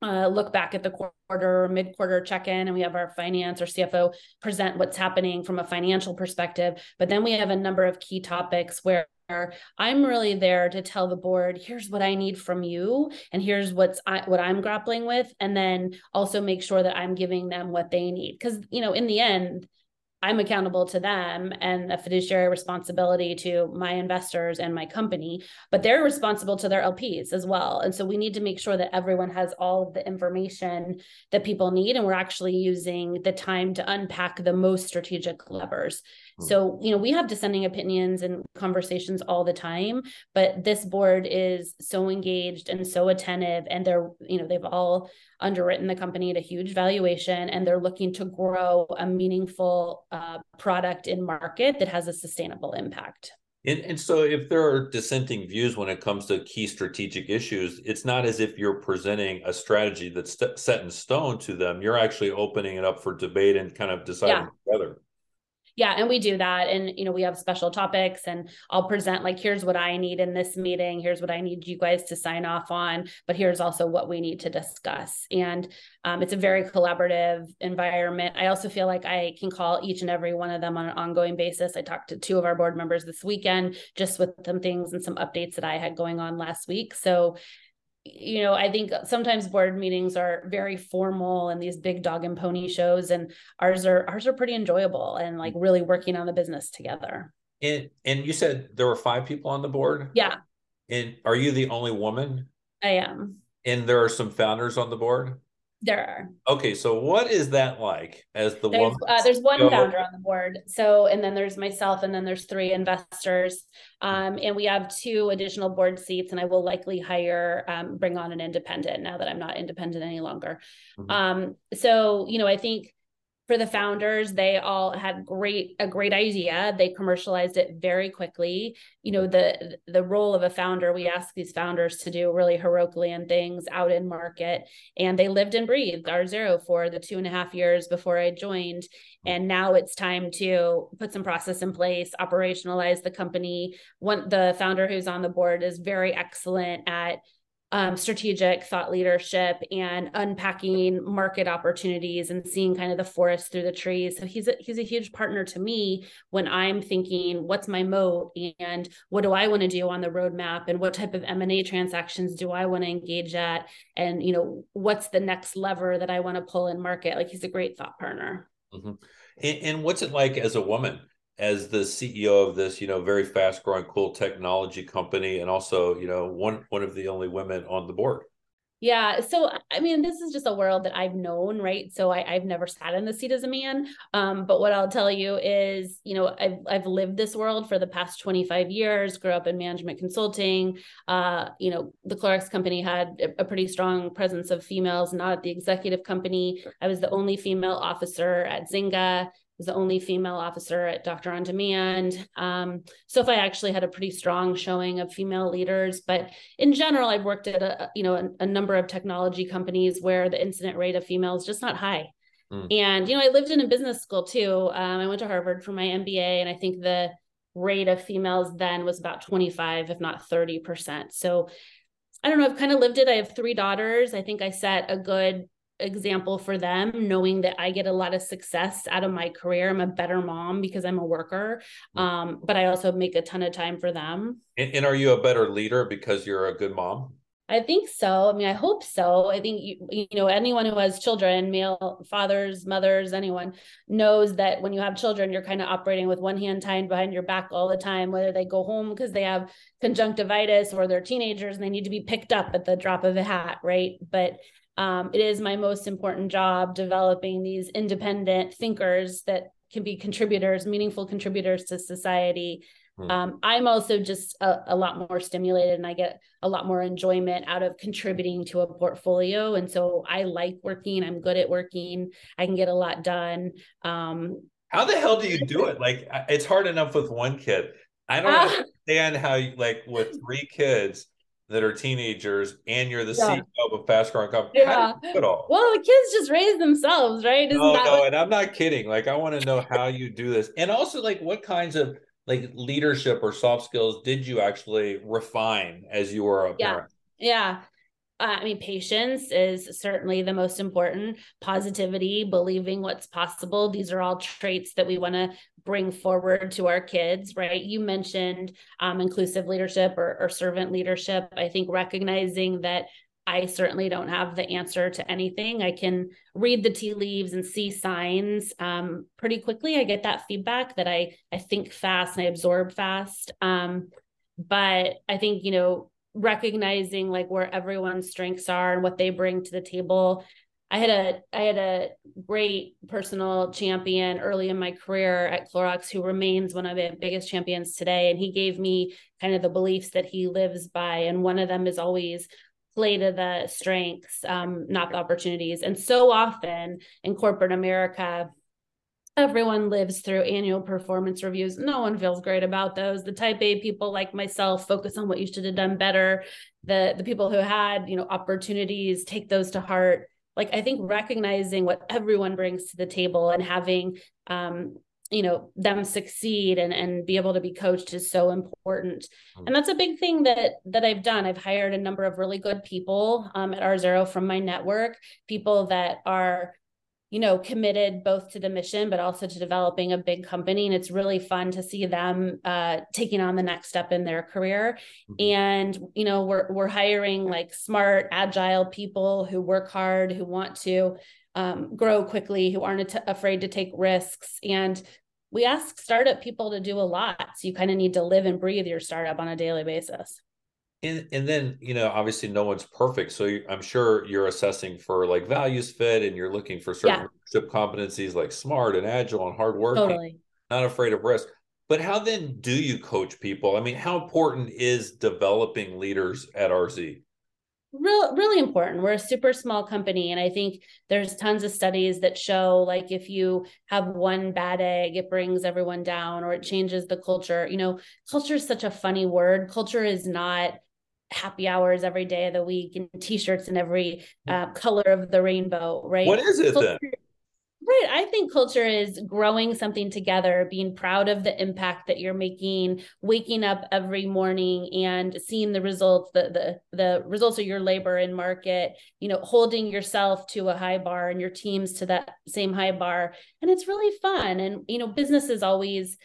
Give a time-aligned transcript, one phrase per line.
[0.02, 3.60] uh, look back at the quarter, mid quarter check in, and we have our finance
[3.60, 6.80] or CFO present what's happening from a financial perspective.
[6.98, 9.06] But then we have a number of key topics where
[9.76, 13.74] I'm really there to tell the board, here's what I need from you, and here's
[13.74, 17.68] what's I, what I'm grappling with, and then also make sure that I'm giving them
[17.68, 18.38] what they need.
[18.38, 19.68] Because you know, in the end,
[20.20, 25.82] I'm accountable to them and a fiduciary responsibility to my investors and my company, but
[25.82, 27.80] they're responsible to their LPs as well.
[27.80, 31.44] And so we need to make sure that everyone has all of the information that
[31.44, 31.94] people need.
[31.94, 36.02] And we're actually using the time to unpack the most strategic levers.
[36.38, 36.44] Hmm.
[36.44, 40.02] So, you know, we have dissenting opinions and conversations all the time,
[40.34, 43.64] but this board is so engaged and so attentive.
[43.68, 47.80] And they're, you know, they've all underwritten the company at a huge valuation and they're
[47.80, 53.32] looking to grow a meaningful uh, product in market that has a sustainable impact.
[53.66, 57.80] And, and so, if there are dissenting views when it comes to key strategic issues,
[57.84, 61.82] it's not as if you're presenting a strategy that's set in stone to them.
[61.82, 64.72] You're actually opening it up for debate and kind of deciding yeah.
[64.72, 65.00] together
[65.78, 69.22] yeah and we do that and you know we have special topics and i'll present
[69.24, 72.16] like here's what i need in this meeting here's what i need you guys to
[72.16, 75.26] sign off on but here's also what we need to discuss.
[75.30, 75.68] And
[76.04, 78.36] um, it's a very collaborative environment.
[78.36, 80.96] I also feel like i can call each and every one of them on an
[80.96, 81.76] ongoing basis.
[81.76, 85.02] I talked to two of our board members this weekend just with some things and
[85.02, 86.94] some updates that i had going on last week.
[86.94, 87.36] So
[88.14, 92.36] you know, I think sometimes board meetings are very formal and these big dog and
[92.36, 95.62] pony shows, and ours are ours are pretty enjoyable and like mm-hmm.
[95.62, 97.32] really working on the business together.
[97.62, 100.10] And and you said there were five people on the board.
[100.14, 100.36] Yeah.
[100.88, 102.46] And are you the only woman?
[102.82, 103.36] I am.
[103.64, 105.40] And there are some founders on the board?
[105.80, 106.54] There are.
[106.54, 108.98] Okay, so what is that like as the there's, woman?
[109.06, 110.58] Uh, there's one founder on the board.
[110.66, 113.62] So, and then there's myself, and then there's three investors.
[114.00, 118.18] Um, and we have two additional board seats, and I will likely hire, um, bring
[118.18, 120.58] on an independent now that I'm not independent any longer.
[120.98, 121.10] Mm-hmm.
[121.10, 122.92] Um, so, you know, I think
[123.48, 126.74] for the founders they all had great a great idea.
[126.76, 128.76] They commercialized it very quickly.
[129.02, 132.58] You know the the role of a founder we ask these founders to do really
[132.58, 134.68] herculean things out in market.
[134.98, 138.18] And they lived and breathed r zero for the two and a half years before
[138.18, 138.82] i joined.
[139.24, 143.76] And now it's time to put some process in place operationalize the company.
[143.98, 147.20] One the founder who's on the board is very excellent at
[147.70, 153.62] um, strategic thought leadership and unpacking market opportunities and seeing kind of the forest through
[153.62, 154.16] the trees.
[154.18, 158.32] So he's a, he's a huge partner to me when I'm thinking, what's my moat
[158.58, 161.42] and what do I want to do on the roadmap and what type of M
[161.42, 165.56] and A transactions do I want to engage at and you know what's the next
[165.56, 167.16] lever that I want to pull in market.
[167.16, 168.48] Like he's a great thought partner.
[168.72, 168.92] Mm-hmm.
[169.42, 171.00] And, and what's it like as a woman?
[171.38, 175.98] As the CEO of this, you know, very fast growing, cool technology company, and also,
[175.98, 178.22] you know, one one of the only women on the board.
[178.80, 179.20] Yeah.
[179.20, 181.92] So, I mean, this is just a world that I've known, right?
[181.92, 183.88] So I, have never sat in the seat as a man.
[184.14, 187.80] Um, but what I'll tell you is, you know, I've, I've lived this world for
[187.80, 190.78] the past 25 years, grew up in management consulting.
[191.08, 195.32] Uh, you know, the Clorox company had a, a pretty strong presence of females, not
[195.32, 196.64] at the executive company.
[196.80, 199.28] I was the only female officer at Zynga
[199.58, 202.26] was the only female officer at Doctor on Demand.
[202.36, 207.24] Um, SoFi actually had a pretty strong showing of female leaders, but in general, I've
[207.24, 210.96] worked at a you know a, a number of technology companies where the incident rate
[210.96, 212.08] of females just not high.
[212.52, 212.72] Mm.
[212.72, 214.70] And you know, I lived in a business school too.
[214.72, 217.10] Um, I went to Harvard for my MBA, and I think the
[217.54, 221.12] rate of females then was about 25, if not 30 percent.
[221.12, 221.48] So
[222.22, 222.46] I don't know.
[222.46, 223.08] I've kind of lived it.
[223.08, 224.14] I have three daughters.
[224.14, 225.48] I think I set a good
[225.80, 229.70] example for them knowing that i get a lot of success out of my career.
[229.70, 231.62] I'm a better mom because i'm a worker
[231.96, 232.00] mm.
[232.00, 234.40] um, but i also make a ton of time for them.
[234.56, 237.14] And, and, are you a better leader because you're a good mom?
[237.50, 238.30] I think so.
[238.30, 239.30] I mean i hope so.
[239.30, 243.54] I think you, you know anyone who has children male fathers mothers anyone
[243.86, 247.12] knows that when you have children you're kind of operating with one hand tied behind
[247.12, 251.00] your back all the time whether they go home because they have conjunctivitis or they're
[251.00, 253.92] teenagers and they need to be picked up at the drop of a hat right?
[254.10, 254.38] But
[254.78, 260.66] um, it is my most important job developing these independent thinkers that can be contributors,
[260.66, 262.64] meaningful contributors to society.
[262.96, 263.10] Hmm.
[263.10, 266.80] Um, I'm also just a, a, lot more stimulated and I get a lot more
[266.80, 269.56] enjoyment out of contributing to a portfolio.
[269.56, 273.52] And so I like working, I'm good at working, I can get a lot done.
[273.82, 275.80] Um, how the hell do you do it?
[275.80, 277.70] Like, it's hard enough with one kid.
[278.08, 281.06] I don't uh, understand how, you, like, with three kids,
[281.48, 283.38] that are teenagers and you're the yeah.
[283.38, 284.60] CEO of a fast growing company.
[284.60, 284.92] Yeah.
[285.02, 285.46] it all?
[285.48, 287.48] Well, the kids just raise themselves, right?
[287.48, 288.86] Isn't no, no, what- and I'm not kidding.
[288.86, 290.50] Like, I want to know how you do this.
[290.56, 295.84] And also, like, what kinds of like leadership or soft skills did you actually refine
[295.90, 296.72] as you were a yeah.
[296.72, 296.92] parent?
[297.18, 297.60] Yeah.
[298.20, 301.18] Uh, I mean, patience is certainly the most important.
[301.40, 303.70] Positivity, believing what's possible.
[303.70, 305.30] These are all traits that we want to
[305.64, 307.62] bring forward to our kids, right?
[307.62, 311.32] You mentioned um, inclusive leadership or, or servant leadership.
[311.36, 312.86] I think recognizing that
[313.28, 315.62] I certainly don't have the answer to anything.
[315.62, 319.76] I can read the tea leaves and see signs um, pretty quickly.
[319.76, 323.32] I get that feedback that I I think fast and I absorb fast.
[323.42, 323.90] Um,
[324.38, 329.44] but I think you know recognizing like where everyone's strengths are and what they bring
[329.44, 330.24] to the table.
[330.70, 331.88] I had a I had a
[332.26, 337.28] great personal champion early in my career at Clorox who remains one of the biggest
[337.28, 338.10] champions today.
[338.10, 340.98] And he gave me kind of the beliefs that he lives by.
[340.98, 342.28] And one of them is always
[342.74, 345.62] play to the strengths um, not the opportunities.
[345.62, 348.30] And so often in corporate America
[349.18, 351.58] everyone lives through annual performance reviews.
[351.58, 353.02] No one feels great about those.
[353.02, 356.24] The type A people like myself focus on what you should have done better.
[356.64, 360.08] The the people who had, you know, opportunities take those to heart.
[360.36, 364.76] Like I think recognizing what everyone brings to the table and having um,
[365.10, 369.46] you know them succeed and and be able to be coached is so important mm.
[369.46, 372.38] and that's a big thing that that i've done i've hired a number of really
[372.38, 376.52] good people um, at r zero from my network people that are
[377.10, 380.66] you know, committed both to the mission, but also to developing a big company.
[380.66, 384.22] And it's really fun to see them uh, taking on the next step in their
[384.22, 384.78] career.
[385.10, 385.34] Mm-hmm.
[385.34, 390.56] And, you know, we're, we're hiring like smart, agile people who work hard, who want
[390.56, 390.96] to
[391.34, 394.38] um, grow quickly, who aren't afraid to take risks.
[394.42, 394.82] And
[395.30, 397.28] we ask startup people to do a lot.
[397.36, 400.20] So you kind of need to live and breathe your startup on a daily basis.
[400.84, 404.78] And, and then you know obviously no one's perfect so you, i'm sure you're assessing
[404.78, 407.06] for like values fit and you're looking for certain yeah.
[407.34, 410.18] leadership competencies like smart and agile and hard work totally.
[410.50, 411.26] not afraid of risk.
[411.68, 413.56] But how then do you coach people?
[413.56, 417.02] I mean how important is developing leaders at rz
[417.72, 418.82] real really important.
[418.82, 422.92] We're a super small company and i think there's tons of studies that show like
[422.92, 427.48] if you have one bad egg it brings everyone down or it changes the culture.
[427.50, 429.50] You know culture is such a funny word.
[429.50, 430.54] Culture is not
[431.10, 435.22] happy hours every day of the week and t-shirts in every uh, color of the
[435.22, 436.06] rainbow right?
[436.06, 436.90] What is it culture, then
[437.68, 442.14] right i think culture is growing something together being proud of the impact that you're
[442.14, 447.60] making waking up every morning and seeing the results the the, the results of your
[447.60, 451.86] labor in market you know holding yourself to a high bar and your teams to
[451.86, 453.14] that same high bar.
[453.42, 455.98] And it's really fun and you know business is always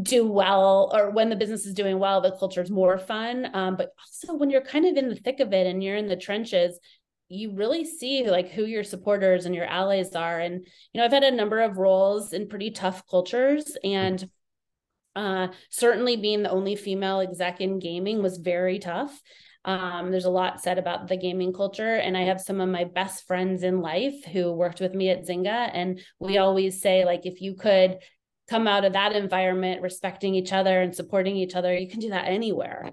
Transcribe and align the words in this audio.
do 0.00 0.26
well 0.26 0.90
or 0.94 1.10
when 1.10 1.30
the 1.30 1.36
business 1.36 1.66
is 1.66 1.74
doing 1.74 1.98
well 1.98 2.20
the 2.20 2.36
culture 2.38 2.62
is 2.62 2.70
more 2.70 2.98
fun. 2.98 3.50
Um, 3.54 3.76
but 3.76 3.92
also 3.98 4.34
when 4.36 4.50
you're 4.50 4.60
kind 4.60 4.86
of 4.86 4.96
in 4.96 5.08
the 5.08 5.16
thick 5.16 5.40
of 5.40 5.52
it 5.52 5.66
and 5.66 5.82
you're 5.82 5.96
in 5.96 6.06
the 6.08 6.16
trenches 6.16 6.78
you 7.30 7.52
really 7.52 7.84
see 7.84 8.28
like 8.28 8.50
who 8.50 8.64
your 8.64 8.82
supporters 8.82 9.46
and 9.46 9.54
your 9.54 9.64
allies 9.64 10.14
are. 10.14 10.40
And 10.40 10.66
you 10.92 10.98
know 10.98 11.04
i've 11.04 11.12
had 11.12 11.22
a 11.24 11.30
number 11.30 11.60
of 11.60 11.78
roles 11.78 12.32
in 12.32 12.48
pretty 12.48 12.70
tough 12.72 13.06
cultures. 13.08 13.76
And 13.82 14.28
uh, 15.16 15.48
certainly 15.70 16.16
being 16.16 16.42
the 16.42 16.50
only 16.50 16.76
female 16.76 17.20
exec 17.20 17.60
in 17.60 17.78
gaming 17.78 18.22
was 18.22 18.38
very 18.38 18.78
tough. 18.78 19.20
Um, 19.64 20.10
there's 20.10 20.24
a 20.24 20.30
lot 20.30 20.62
said 20.62 20.78
about 20.78 21.08
the 21.08 21.16
gaming 21.16 21.52
culture. 21.52 21.96
And 21.96 22.16
i 22.16 22.22
have 22.22 22.40
some 22.40 22.60
of 22.60 22.68
my 22.68 22.84
best 22.84 23.26
friends 23.26 23.62
in 23.62 23.80
life 23.80 24.24
who 24.24 24.52
worked 24.52 24.80
with 24.80 24.94
me 24.94 25.10
at 25.10 25.26
zynga. 25.26 25.70
And 25.72 26.00
we 26.18 26.38
always 26.38 26.80
say 26.80 27.04
like 27.04 27.26
if 27.26 27.40
you 27.40 27.54
could 27.54 27.98
come 28.50 28.66
out 28.66 28.84
of 28.84 28.92
that 28.92 29.12
environment 29.12 29.80
respecting 29.80 30.34
each 30.34 30.52
other 30.52 30.82
and 30.82 30.94
supporting 30.94 31.36
each 31.36 31.54
other 31.54 31.72
you 31.74 31.88
can 31.88 32.00
do 32.00 32.10
that 32.10 32.26
anywhere 32.26 32.90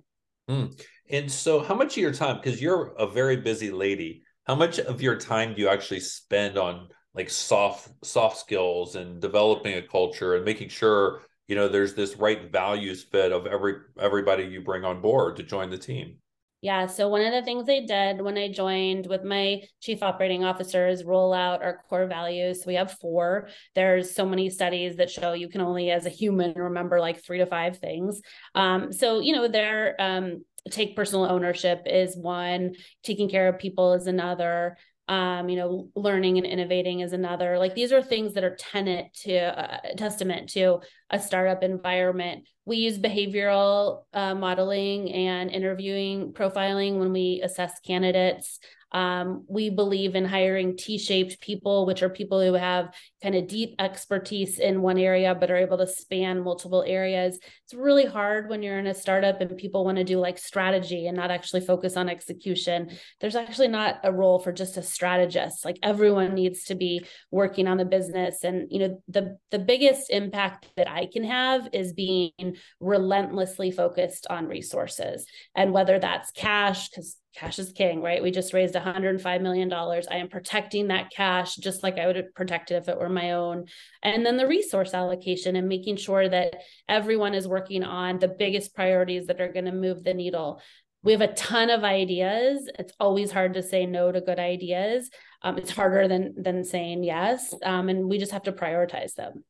mm. 0.50 0.82
and 1.10 1.32
so 1.32 1.60
how 1.60 1.74
much 1.74 1.98
of 1.98 2.02
your 2.02 2.13
time 2.13 2.38
because 2.38 2.62
you're 2.62 2.93
a 3.00 3.08
very 3.08 3.36
busy 3.36 3.72
lady 3.72 4.22
how 4.46 4.54
much 4.54 4.80
of 4.80 5.02
your 5.02 5.17
time 5.17 5.56
do 5.56 5.62
you 5.62 5.67
actually 5.67 6.00
spend 6.00 6.58
on 6.58 6.88
like 7.15 7.30
soft 7.30 7.89
soft 8.04 8.38
skills 8.38 8.96
and 8.96 9.20
developing 9.20 9.74
a 9.78 9.82
culture 9.82 10.36
and 10.36 10.46
making 10.46 10.70
sure 10.70 11.24
you 11.48 11.56
know 11.56 11.67
there's 11.67 11.96
this 11.96 12.15
right 12.17 12.52
values 12.52 13.04
fit 13.04 13.32
of 13.32 13.48
every 13.48 13.78
everybody 14.00 14.43
you 14.43 14.62
bring 14.62 14.86
on 14.86 15.02
board 15.02 15.36
to 15.36 15.43
join 15.43 15.72
the 15.72 15.78
team 15.78 16.17
yeah. 16.62 16.88
So 16.88 17.08
one 17.08 17.22
of 17.22 17.34
the 17.34 17.43
things 17.43 17.70
I 17.70 17.82
did 17.86 18.22
when 18.22 18.38
I 18.38 18.52
joined 18.52 19.06
with 19.06 19.24
my 19.24 19.62
chief 19.80 20.02
operating 20.02 20.43
officers 20.43 21.04
roll 21.04 21.32
out 21.32 21.63
our 21.63 21.84
core 21.88 22.08
values. 22.08 22.63
So 22.63 22.67
we 22.67 22.76
have 22.76 22.93
four. 22.93 23.50
There's 23.76 24.13
so 24.13 24.26
many 24.26 24.50
studies 24.50 24.98
that 24.98 25.12
show 25.12 25.34
you 25.34 25.50
can 25.50 25.62
only 25.62 25.91
as 25.91 26.06
a 26.06 26.10
human 26.10 26.54
remember 26.56 27.00
like 27.00 27.24
three 27.24 27.38
to 27.38 27.46
five 27.46 27.78
things. 27.78 28.22
Um, 28.56 28.91
so 28.91 29.20
you 29.20 29.34
know, 29.34 29.48
there 29.48 29.96
um 30.00 30.43
take 30.72 30.96
personal 30.96 31.26
ownership 31.26 31.84
is 31.86 32.17
one, 32.17 32.74
taking 33.04 33.30
care 33.30 33.48
of 33.48 33.60
people 33.60 33.93
is 33.93 34.08
another 34.08 34.78
um, 35.08 35.48
you 35.48 35.56
know, 35.56 35.89
learning 35.96 36.38
and 36.38 36.46
innovating 36.46 37.00
is 37.00 37.13
another. 37.13 37.58
Like 37.58 37.76
these 37.76 37.93
are 37.93 38.02
things 38.02 38.34
that 38.34 38.43
are 38.43 38.56
tenant 38.56 39.13
to 39.24 39.38
uh, 39.38 39.78
testament 39.96 40.50
to 40.50 40.80
a 41.10 41.20
startup 41.20 41.63
environment. 41.63 42.46
We 42.65 42.78
use 42.78 43.00
behavioral 43.00 44.04
uh, 44.13 44.36
modeling 44.36 45.12
and 45.13 45.50
interviewing 45.50 46.34
profiling 46.34 47.00
when 47.00 47.13
we 47.13 47.41
assess 47.43 47.80
candidates. 47.80 48.60
Um, 48.91 49.45
we 49.47 49.69
believe 49.69 50.15
in 50.15 50.26
hiring 50.26 50.78
T-shaped 50.78 51.41
people, 51.41 51.86
which 51.86 52.04
are 52.04 52.10
people 52.10 52.41
who 52.41 52.54
have 52.54 52.93
kind 53.21 53.36
of 53.36 53.47
deep 53.47 53.76
expertise 53.80 54.60
in 54.60 54.82
one 54.82 54.97
area 54.97 55.36
but 55.36 55.52
are 55.52 55.58
able 55.58 55.78
to 55.80 55.88
span 55.88 56.43
multiple 56.43 56.84
areas. 56.88 57.38
It's 57.65 57.73
really 57.73 58.06
hard 58.06 58.50
when 58.50 58.63
you're 58.63 58.80
in 58.80 58.88
a 58.88 58.93
startup 58.93 59.41
and 59.41 59.58
people 59.58 59.84
want 59.84 59.97
to 59.97 60.04
do 60.04 60.19
like 60.19 60.38
strategy 60.38 61.08
and 61.08 61.17
not 61.17 61.32
actually 61.32 61.62
focus 61.62 61.97
on 61.97 62.10
execution. 62.10 62.91
There's 63.19 63.36
actually 63.36 63.67
not 63.69 64.00
a 64.04 64.12
role 64.12 64.39
for 64.39 64.52
just 64.52 64.78
a 64.78 64.84
strategist. 64.84 65.65
Like 65.65 65.80
everyone 65.84 66.34
needs 66.34 66.63
to 66.65 66.76
be 66.76 67.06
working 67.32 67.67
on 67.67 67.78
the 67.78 67.86
business. 67.86 68.43
And 68.43 68.67
you 68.71 68.80
know, 68.80 69.04
the 69.08 69.38
the 69.52 69.60
biggest 69.60 70.10
impact 70.10 70.67
that 70.78 70.89
I 70.89 71.08
can 71.12 71.23
have 71.23 71.67
is 71.73 71.93
being 71.93 72.32
relentlessly 72.80 73.71
focused 73.71 74.28
on 74.30 74.47
resources. 74.47 75.26
And 75.56 75.73
whether 75.73 76.00
that's 76.00 76.32
cash, 76.32 76.89
because 76.89 77.17
cash 77.35 77.59
is 77.59 77.71
king, 77.71 78.01
right? 78.01 78.23
We 78.23 78.31
just 78.31 78.53
raised 78.53 78.73
$105 78.73 79.41
million. 79.41 79.71
I 79.71 80.17
am 80.17 80.27
protecting 80.27 80.87
that 80.87 81.11
cash 81.11 81.55
just 81.55 81.83
like 81.83 81.97
I 81.97 82.07
would 82.07 82.33
protect 82.35 82.71
it 82.71 82.75
if 82.75 82.89
it 82.89 82.99
were 82.99 83.09
my 83.09 83.31
own. 83.31 83.65
And 84.01 84.25
then 84.25 84.37
the 84.37 84.47
resource 84.47 84.93
allocation 84.93 85.55
and 85.55 85.67
making 85.67 85.97
sure 85.97 86.27
that 86.27 86.55
everyone 86.89 87.33
is 87.33 87.47
working 87.47 87.83
on 87.83 88.19
the 88.19 88.27
biggest 88.27 88.73
priorities 88.73 89.27
that 89.27 89.41
are 89.41 89.51
going 89.51 89.65
to 89.65 89.71
move 89.71 90.03
the 90.03 90.13
needle. 90.13 90.61
We 91.03 91.11
have 91.11 91.21
a 91.21 91.33
ton 91.33 91.69
of 91.69 91.83
ideas. 91.83 92.69
It's 92.79 92.93
always 92.99 93.31
hard 93.31 93.53
to 93.53 93.63
say 93.63 93.85
no 93.85 94.11
to 94.11 94.19
good 94.19 94.39
ideas. 94.39 95.09
Um, 95.43 95.57
it's 95.57 95.71
harder 95.71 96.07
than 96.07 96.33
than 96.41 96.63
saying 96.63 97.03
yes, 97.03 97.53
um, 97.63 97.87
and 97.89 98.09
we 98.09 98.17
just 98.17 98.31
have 98.31 98.43
to 98.43 98.51
prioritize 98.51 99.13
them. 99.13 99.43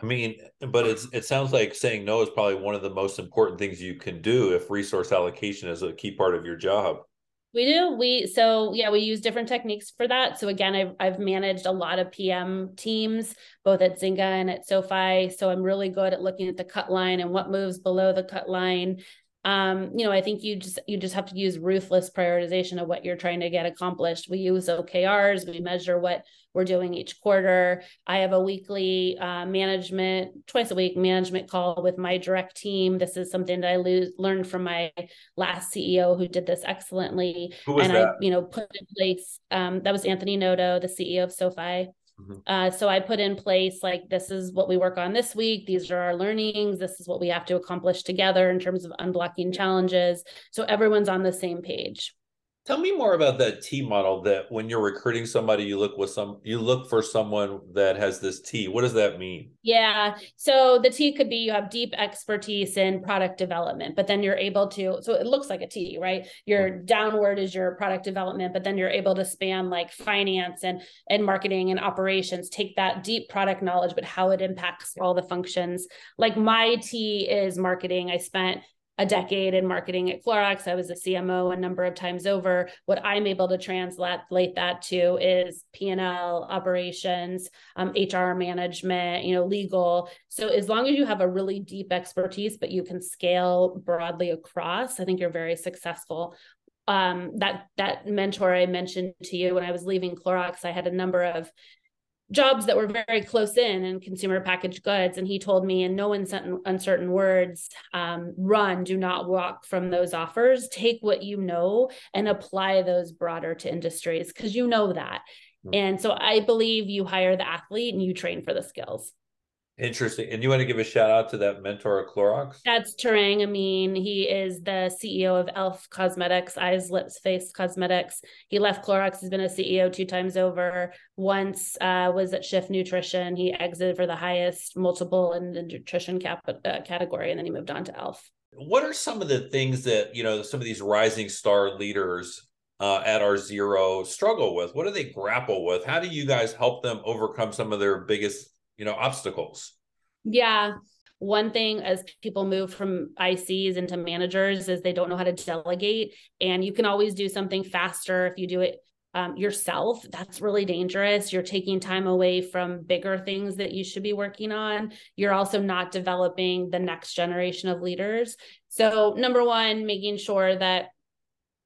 I 0.00 0.04
mean, 0.04 0.36
but 0.60 0.86
it's 0.86 1.06
it 1.12 1.24
sounds 1.24 1.52
like 1.52 1.74
saying 1.74 2.04
no 2.04 2.22
is 2.22 2.30
probably 2.30 2.56
one 2.56 2.74
of 2.74 2.82
the 2.82 2.90
most 2.90 3.18
important 3.18 3.58
things 3.58 3.80
you 3.80 3.94
can 3.94 4.20
do 4.20 4.54
if 4.54 4.70
resource 4.70 5.12
allocation 5.12 5.68
is 5.68 5.82
a 5.82 5.92
key 5.92 6.12
part 6.12 6.34
of 6.34 6.44
your 6.44 6.56
job. 6.56 6.98
We 7.58 7.64
do. 7.64 7.90
We 7.90 8.28
so 8.28 8.72
yeah, 8.72 8.88
we 8.90 9.00
use 9.00 9.20
different 9.20 9.48
techniques 9.48 9.90
for 9.90 10.06
that. 10.06 10.38
So 10.38 10.46
again, 10.46 10.76
I've 10.76 10.94
I've 11.00 11.18
managed 11.18 11.66
a 11.66 11.72
lot 11.72 11.98
of 11.98 12.12
PM 12.12 12.76
teams, 12.76 13.34
both 13.64 13.82
at 13.82 14.00
Zynga 14.00 14.20
and 14.20 14.48
at 14.48 14.64
SoFi. 14.64 15.30
So 15.36 15.50
I'm 15.50 15.64
really 15.64 15.88
good 15.88 16.12
at 16.12 16.22
looking 16.22 16.46
at 16.46 16.56
the 16.56 16.62
cut 16.62 16.88
line 16.88 17.18
and 17.18 17.32
what 17.32 17.50
moves 17.50 17.80
below 17.80 18.12
the 18.12 18.22
cut 18.22 18.48
line 18.48 18.98
um, 19.48 19.92
you 19.96 20.04
know, 20.04 20.12
I 20.12 20.20
think 20.20 20.42
you 20.42 20.56
just 20.56 20.78
you 20.86 20.98
just 20.98 21.14
have 21.14 21.24
to 21.30 21.38
use 21.38 21.58
ruthless 21.58 22.10
prioritization 22.10 22.82
of 22.82 22.86
what 22.86 23.02
you're 23.02 23.16
trying 23.16 23.40
to 23.40 23.48
get 23.48 23.64
accomplished. 23.64 24.28
We 24.28 24.40
use 24.40 24.68
OKRs, 24.68 25.48
we 25.48 25.60
measure 25.60 25.98
what 25.98 26.24
we're 26.52 26.64
doing 26.64 26.92
each 26.92 27.18
quarter. 27.22 27.82
I 28.06 28.18
have 28.18 28.34
a 28.34 28.42
weekly 28.42 29.16
uh, 29.18 29.46
management, 29.46 30.46
twice 30.46 30.70
a 30.70 30.74
week 30.74 30.98
management 30.98 31.48
call 31.48 31.82
with 31.82 31.96
my 31.96 32.18
direct 32.18 32.58
team. 32.58 32.98
This 32.98 33.16
is 33.16 33.30
something 33.30 33.62
that 33.62 33.70
I 33.70 33.76
lo- 33.76 34.10
learned 34.18 34.46
from 34.46 34.64
my 34.64 34.92
last 35.34 35.72
CEO 35.72 36.18
who 36.18 36.28
did 36.28 36.44
this 36.44 36.60
excellently. 36.66 37.54
and 37.66 37.94
that? 37.94 38.08
I, 38.08 38.12
you 38.20 38.30
know, 38.30 38.42
put 38.42 38.66
in 38.74 38.86
place. 38.98 39.40
Um, 39.50 39.80
that 39.84 39.92
was 39.92 40.04
Anthony 40.04 40.36
Noto, 40.36 40.78
the 40.78 40.88
CEO 40.88 41.24
of 41.24 41.32
SoFi. 41.32 41.88
Mm-hmm. 42.20 42.34
Uh, 42.46 42.70
so 42.70 42.88
I 42.88 43.00
put 43.00 43.20
in 43.20 43.36
place 43.36 43.80
like 43.82 44.08
this 44.08 44.30
is 44.30 44.52
what 44.52 44.68
we 44.68 44.76
work 44.76 44.98
on 44.98 45.12
this 45.12 45.34
week. 45.34 45.66
These 45.66 45.90
are 45.90 45.98
our 45.98 46.16
learnings. 46.16 46.78
This 46.78 47.00
is 47.00 47.06
what 47.06 47.20
we 47.20 47.28
have 47.28 47.44
to 47.46 47.56
accomplish 47.56 48.02
together 48.02 48.50
in 48.50 48.58
terms 48.58 48.84
of 48.84 48.92
unblocking 48.98 49.54
challenges. 49.54 50.24
So 50.50 50.64
everyone's 50.64 51.08
on 51.08 51.22
the 51.22 51.32
same 51.32 51.62
page. 51.62 52.14
Tell 52.68 52.76
me 52.76 52.92
more 52.92 53.14
about 53.14 53.38
that 53.38 53.62
T 53.62 53.80
model 53.80 54.20
that 54.24 54.52
when 54.52 54.68
you're 54.68 54.82
recruiting 54.82 55.24
somebody, 55.24 55.64
you 55.64 55.78
look 55.78 55.96
with 55.96 56.10
some 56.10 56.38
you 56.44 56.58
look 56.58 56.90
for 56.90 57.00
someone 57.00 57.60
that 57.72 57.96
has 57.96 58.20
this 58.20 58.42
T. 58.42 58.68
What 58.68 58.82
does 58.82 58.92
that 58.92 59.18
mean? 59.18 59.52
Yeah. 59.62 60.18
So 60.36 60.78
the 60.78 60.90
T 60.90 61.14
could 61.14 61.30
be 61.30 61.36
you 61.36 61.52
have 61.52 61.70
deep 61.70 61.94
expertise 61.96 62.76
in 62.76 63.02
product 63.02 63.38
development, 63.38 63.96
but 63.96 64.06
then 64.06 64.22
you're 64.22 64.36
able 64.36 64.68
to, 64.68 64.98
so 65.00 65.14
it 65.14 65.24
looks 65.24 65.48
like 65.48 65.62
a 65.62 65.66
T, 65.66 65.96
right? 65.98 66.26
Your 66.44 66.68
mm-hmm. 66.68 66.84
downward 66.84 67.38
is 67.38 67.54
your 67.54 67.74
product 67.76 68.04
development, 68.04 68.52
but 68.52 68.64
then 68.64 68.76
you're 68.76 68.90
able 68.90 69.14
to 69.14 69.24
span 69.24 69.70
like 69.70 69.90
finance 69.90 70.62
and 70.62 70.82
and 71.08 71.24
marketing 71.24 71.70
and 71.70 71.80
operations, 71.80 72.50
take 72.50 72.76
that 72.76 73.02
deep 73.02 73.30
product 73.30 73.62
knowledge, 73.62 73.94
but 73.94 74.04
how 74.04 74.28
it 74.28 74.42
impacts 74.42 74.92
all 75.00 75.14
the 75.14 75.22
functions. 75.22 75.86
Like 76.18 76.36
my 76.36 76.76
T 76.82 77.30
is 77.30 77.56
marketing. 77.56 78.10
I 78.10 78.18
spent 78.18 78.60
a 78.98 79.06
decade 79.06 79.54
in 79.54 79.66
marketing 79.66 80.10
at 80.10 80.24
Clorox. 80.24 80.66
I 80.66 80.74
was 80.74 80.90
a 80.90 80.94
CMO 80.94 81.54
a 81.54 81.56
number 81.56 81.84
of 81.84 81.94
times 81.94 82.26
over. 82.26 82.68
What 82.86 83.04
I'm 83.04 83.28
able 83.28 83.48
to 83.48 83.56
translate 83.56 84.56
that 84.56 84.82
to 84.82 85.16
is 85.16 85.64
P&L 85.72 86.46
operations, 86.50 87.48
um, 87.76 87.90
HR 87.90 88.34
management, 88.34 89.24
you 89.24 89.36
know, 89.36 89.44
legal. 89.44 90.10
So 90.28 90.48
as 90.48 90.68
long 90.68 90.88
as 90.88 90.96
you 90.96 91.06
have 91.06 91.20
a 91.20 91.28
really 91.28 91.60
deep 91.60 91.92
expertise, 91.92 92.56
but 92.56 92.72
you 92.72 92.82
can 92.82 93.00
scale 93.00 93.80
broadly 93.84 94.30
across, 94.30 94.98
I 94.98 95.04
think 95.04 95.20
you're 95.20 95.30
very 95.30 95.56
successful. 95.56 96.34
Um, 96.88 97.32
that 97.36 97.66
that 97.76 98.06
mentor 98.06 98.54
I 98.54 98.64
mentioned 98.64 99.12
to 99.24 99.36
you 99.36 99.54
when 99.54 99.62
I 99.62 99.72
was 99.72 99.84
leaving 99.84 100.16
Clorox, 100.16 100.64
I 100.64 100.72
had 100.72 100.86
a 100.86 100.90
number 100.90 101.22
of 101.22 101.52
jobs 102.30 102.66
that 102.66 102.76
were 102.76 102.86
very 102.86 103.22
close 103.22 103.56
in 103.56 103.84
in 103.84 104.00
consumer 104.00 104.40
packaged 104.40 104.82
goods. 104.82 105.18
And 105.18 105.26
he 105.26 105.38
told 105.38 105.64
me 105.64 105.82
in 105.84 105.96
no 105.96 106.12
uncertain, 106.12 106.60
uncertain 106.66 107.10
words 107.10 107.68
um, 107.94 108.34
run 108.36 108.84
do 108.84 108.96
not 108.96 109.28
walk 109.28 109.64
from 109.64 109.90
those 109.90 110.14
offers. 110.14 110.68
Take 110.68 110.98
what 111.00 111.22
you 111.22 111.38
know 111.38 111.90
and 112.12 112.28
apply 112.28 112.82
those 112.82 113.12
broader 113.12 113.54
to 113.56 113.72
industries 113.72 114.32
because 114.32 114.54
you 114.54 114.66
know 114.66 114.92
that. 114.92 115.22
Mm-hmm. 115.66 115.74
and 115.74 116.00
so 116.00 116.12
i 116.12 116.38
believe 116.38 116.88
you 116.88 117.04
hire 117.04 117.36
the 117.36 117.46
athlete 117.46 117.92
and 117.92 118.00
you 118.00 118.14
train 118.14 118.42
for 118.42 118.54
the 118.54 118.62
skills 118.62 119.12
Interesting. 119.78 120.30
And 120.30 120.42
you 120.42 120.48
want 120.48 120.58
to 120.58 120.66
give 120.66 120.78
a 120.78 120.84
shout 120.84 121.10
out 121.10 121.28
to 121.30 121.38
that 121.38 121.62
mentor 121.62 122.00
at 122.00 122.08
Clorox? 122.08 122.56
That's 122.64 122.96
Tarang 122.96 123.42
Amin. 123.42 123.94
He 123.94 124.22
is 124.22 124.60
the 124.60 124.90
CEO 125.00 125.40
of 125.40 125.46
e.l.f. 125.46 125.88
Cosmetics, 125.88 126.58
Eyes, 126.58 126.90
Lips, 126.90 127.20
Face 127.20 127.52
Cosmetics. 127.52 128.20
He 128.48 128.58
left 128.58 128.84
Clorox. 128.84 129.20
He's 129.20 129.30
been 129.30 129.40
a 129.40 129.48
CEO 129.48 129.92
two 129.92 130.04
times 130.04 130.36
over. 130.36 130.92
Once 131.16 131.76
uh, 131.80 132.10
was 132.12 132.32
at 132.32 132.44
Schiff 132.44 132.70
Nutrition. 132.70 133.36
He 133.36 133.52
exited 133.52 133.94
for 133.94 134.06
the 134.06 134.16
highest 134.16 134.76
multiple 134.76 135.34
in 135.34 135.52
the 135.52 135.62
nutrition 135.62 136.18
cap- 136.18 136.42
uh, 136.48 136.80
category, 136.84 137.30
and 137.30 137.38
then 137.38 137.46
he 137.46 137.52
moved 137.52 137.70
on 137.70 137.84
to 137.84 137.92
e.l.f. 137.92 138.30
What 138.50 138.82
are 138.82 138.92
some 138.92 139.22
of 139.22 139.28
the 139.28 139.48
things 139.50 139.84
that, 139.84 140.16
you 140.16 140.24
know, 140.24 140.42
some 140.42 140.58
of 140.58 140.64
these 140.64 140.80
rising 140.80 141.28
star 141.28 141.76
leaders 141.76 142.48
uh, 142.80 143.02
at 143.04 143.22
R 143.22 143.36
Zero 143.36 144.02
struggle 144.02 144.56
with? 144.56 144.74
What 144.74 144.86
do 144.86 144.90
they 144.90 145.04
grapple 145.04 145.64
with? 145.64 145.84
How 145.84 146.00
do 146.00 146.08
you 146.08 146.26
guys 146.26 146.52
help 146.52 146.82
them 146.82 147.00
overcome 147.04 147.52
some 147.52 147.72
of 147.72 147.78
their 147.78 148.00
biggest 148.00 148.50
you 148.78 148.84
know 148.86 148.94
obstacles 148.94 149.74
yeah 150.24 150.72
one 151.18 151.50
thing 151.50 151.80
as 151.80 152.04
people 152.22 152.46
move 152.46 152.72
from 152.72 153.10
ICs 153.18 153.76
into 153.76 153.96
managers 153.96 154.68
is 154.68 154.82
they 154.82 154.92
don't 154.92 155.08
know 155.08 155.16
how 155.16 155.24
to 155.24 155.32
delegate. 155.32 156.14
And 156.40 156.64
you 156.64 156.72
can 156.72 156.86
always 156.86 157.14
do 157.14 157.28
something 157.28 157.64
faster 157.64 158.26
if 158.28 158.38
you 158.38 158.46
do 158.46 158.60
it 158.60 158.76
um, 159.14 159.36
yourself. 159.36 160.04
That's 160.10 160.40
really 160.40 160.64
dangerous. 160.64 161.32
You're 161.32 161.42
taking 161.42 161.80
time 161.80 162.06
away 162.06 162.40
from 162.40 162.82
bigger 162.82 163.18
things 163.18 163.56
that 163.56 163.72
you 163.72 163.82
should 163.82 164.04
be 164.04 164.12
working 164.12 164.52
on. 164.52 164.92
You're 165.16 165.32
also 165.32 165.60
not 165.60 165.90
developing 165.90 166.70
the 166.70 166.78
next 166.78 167.14
generation 167.14 167.68
of 167.68 167.80
leaders. 167.80 168.36
So, 168.68 169.14
number 169.16 169.42
one, 169.42 169.86
making 169.86 170.18
sure 170.18 170.56
that 170.56 170.90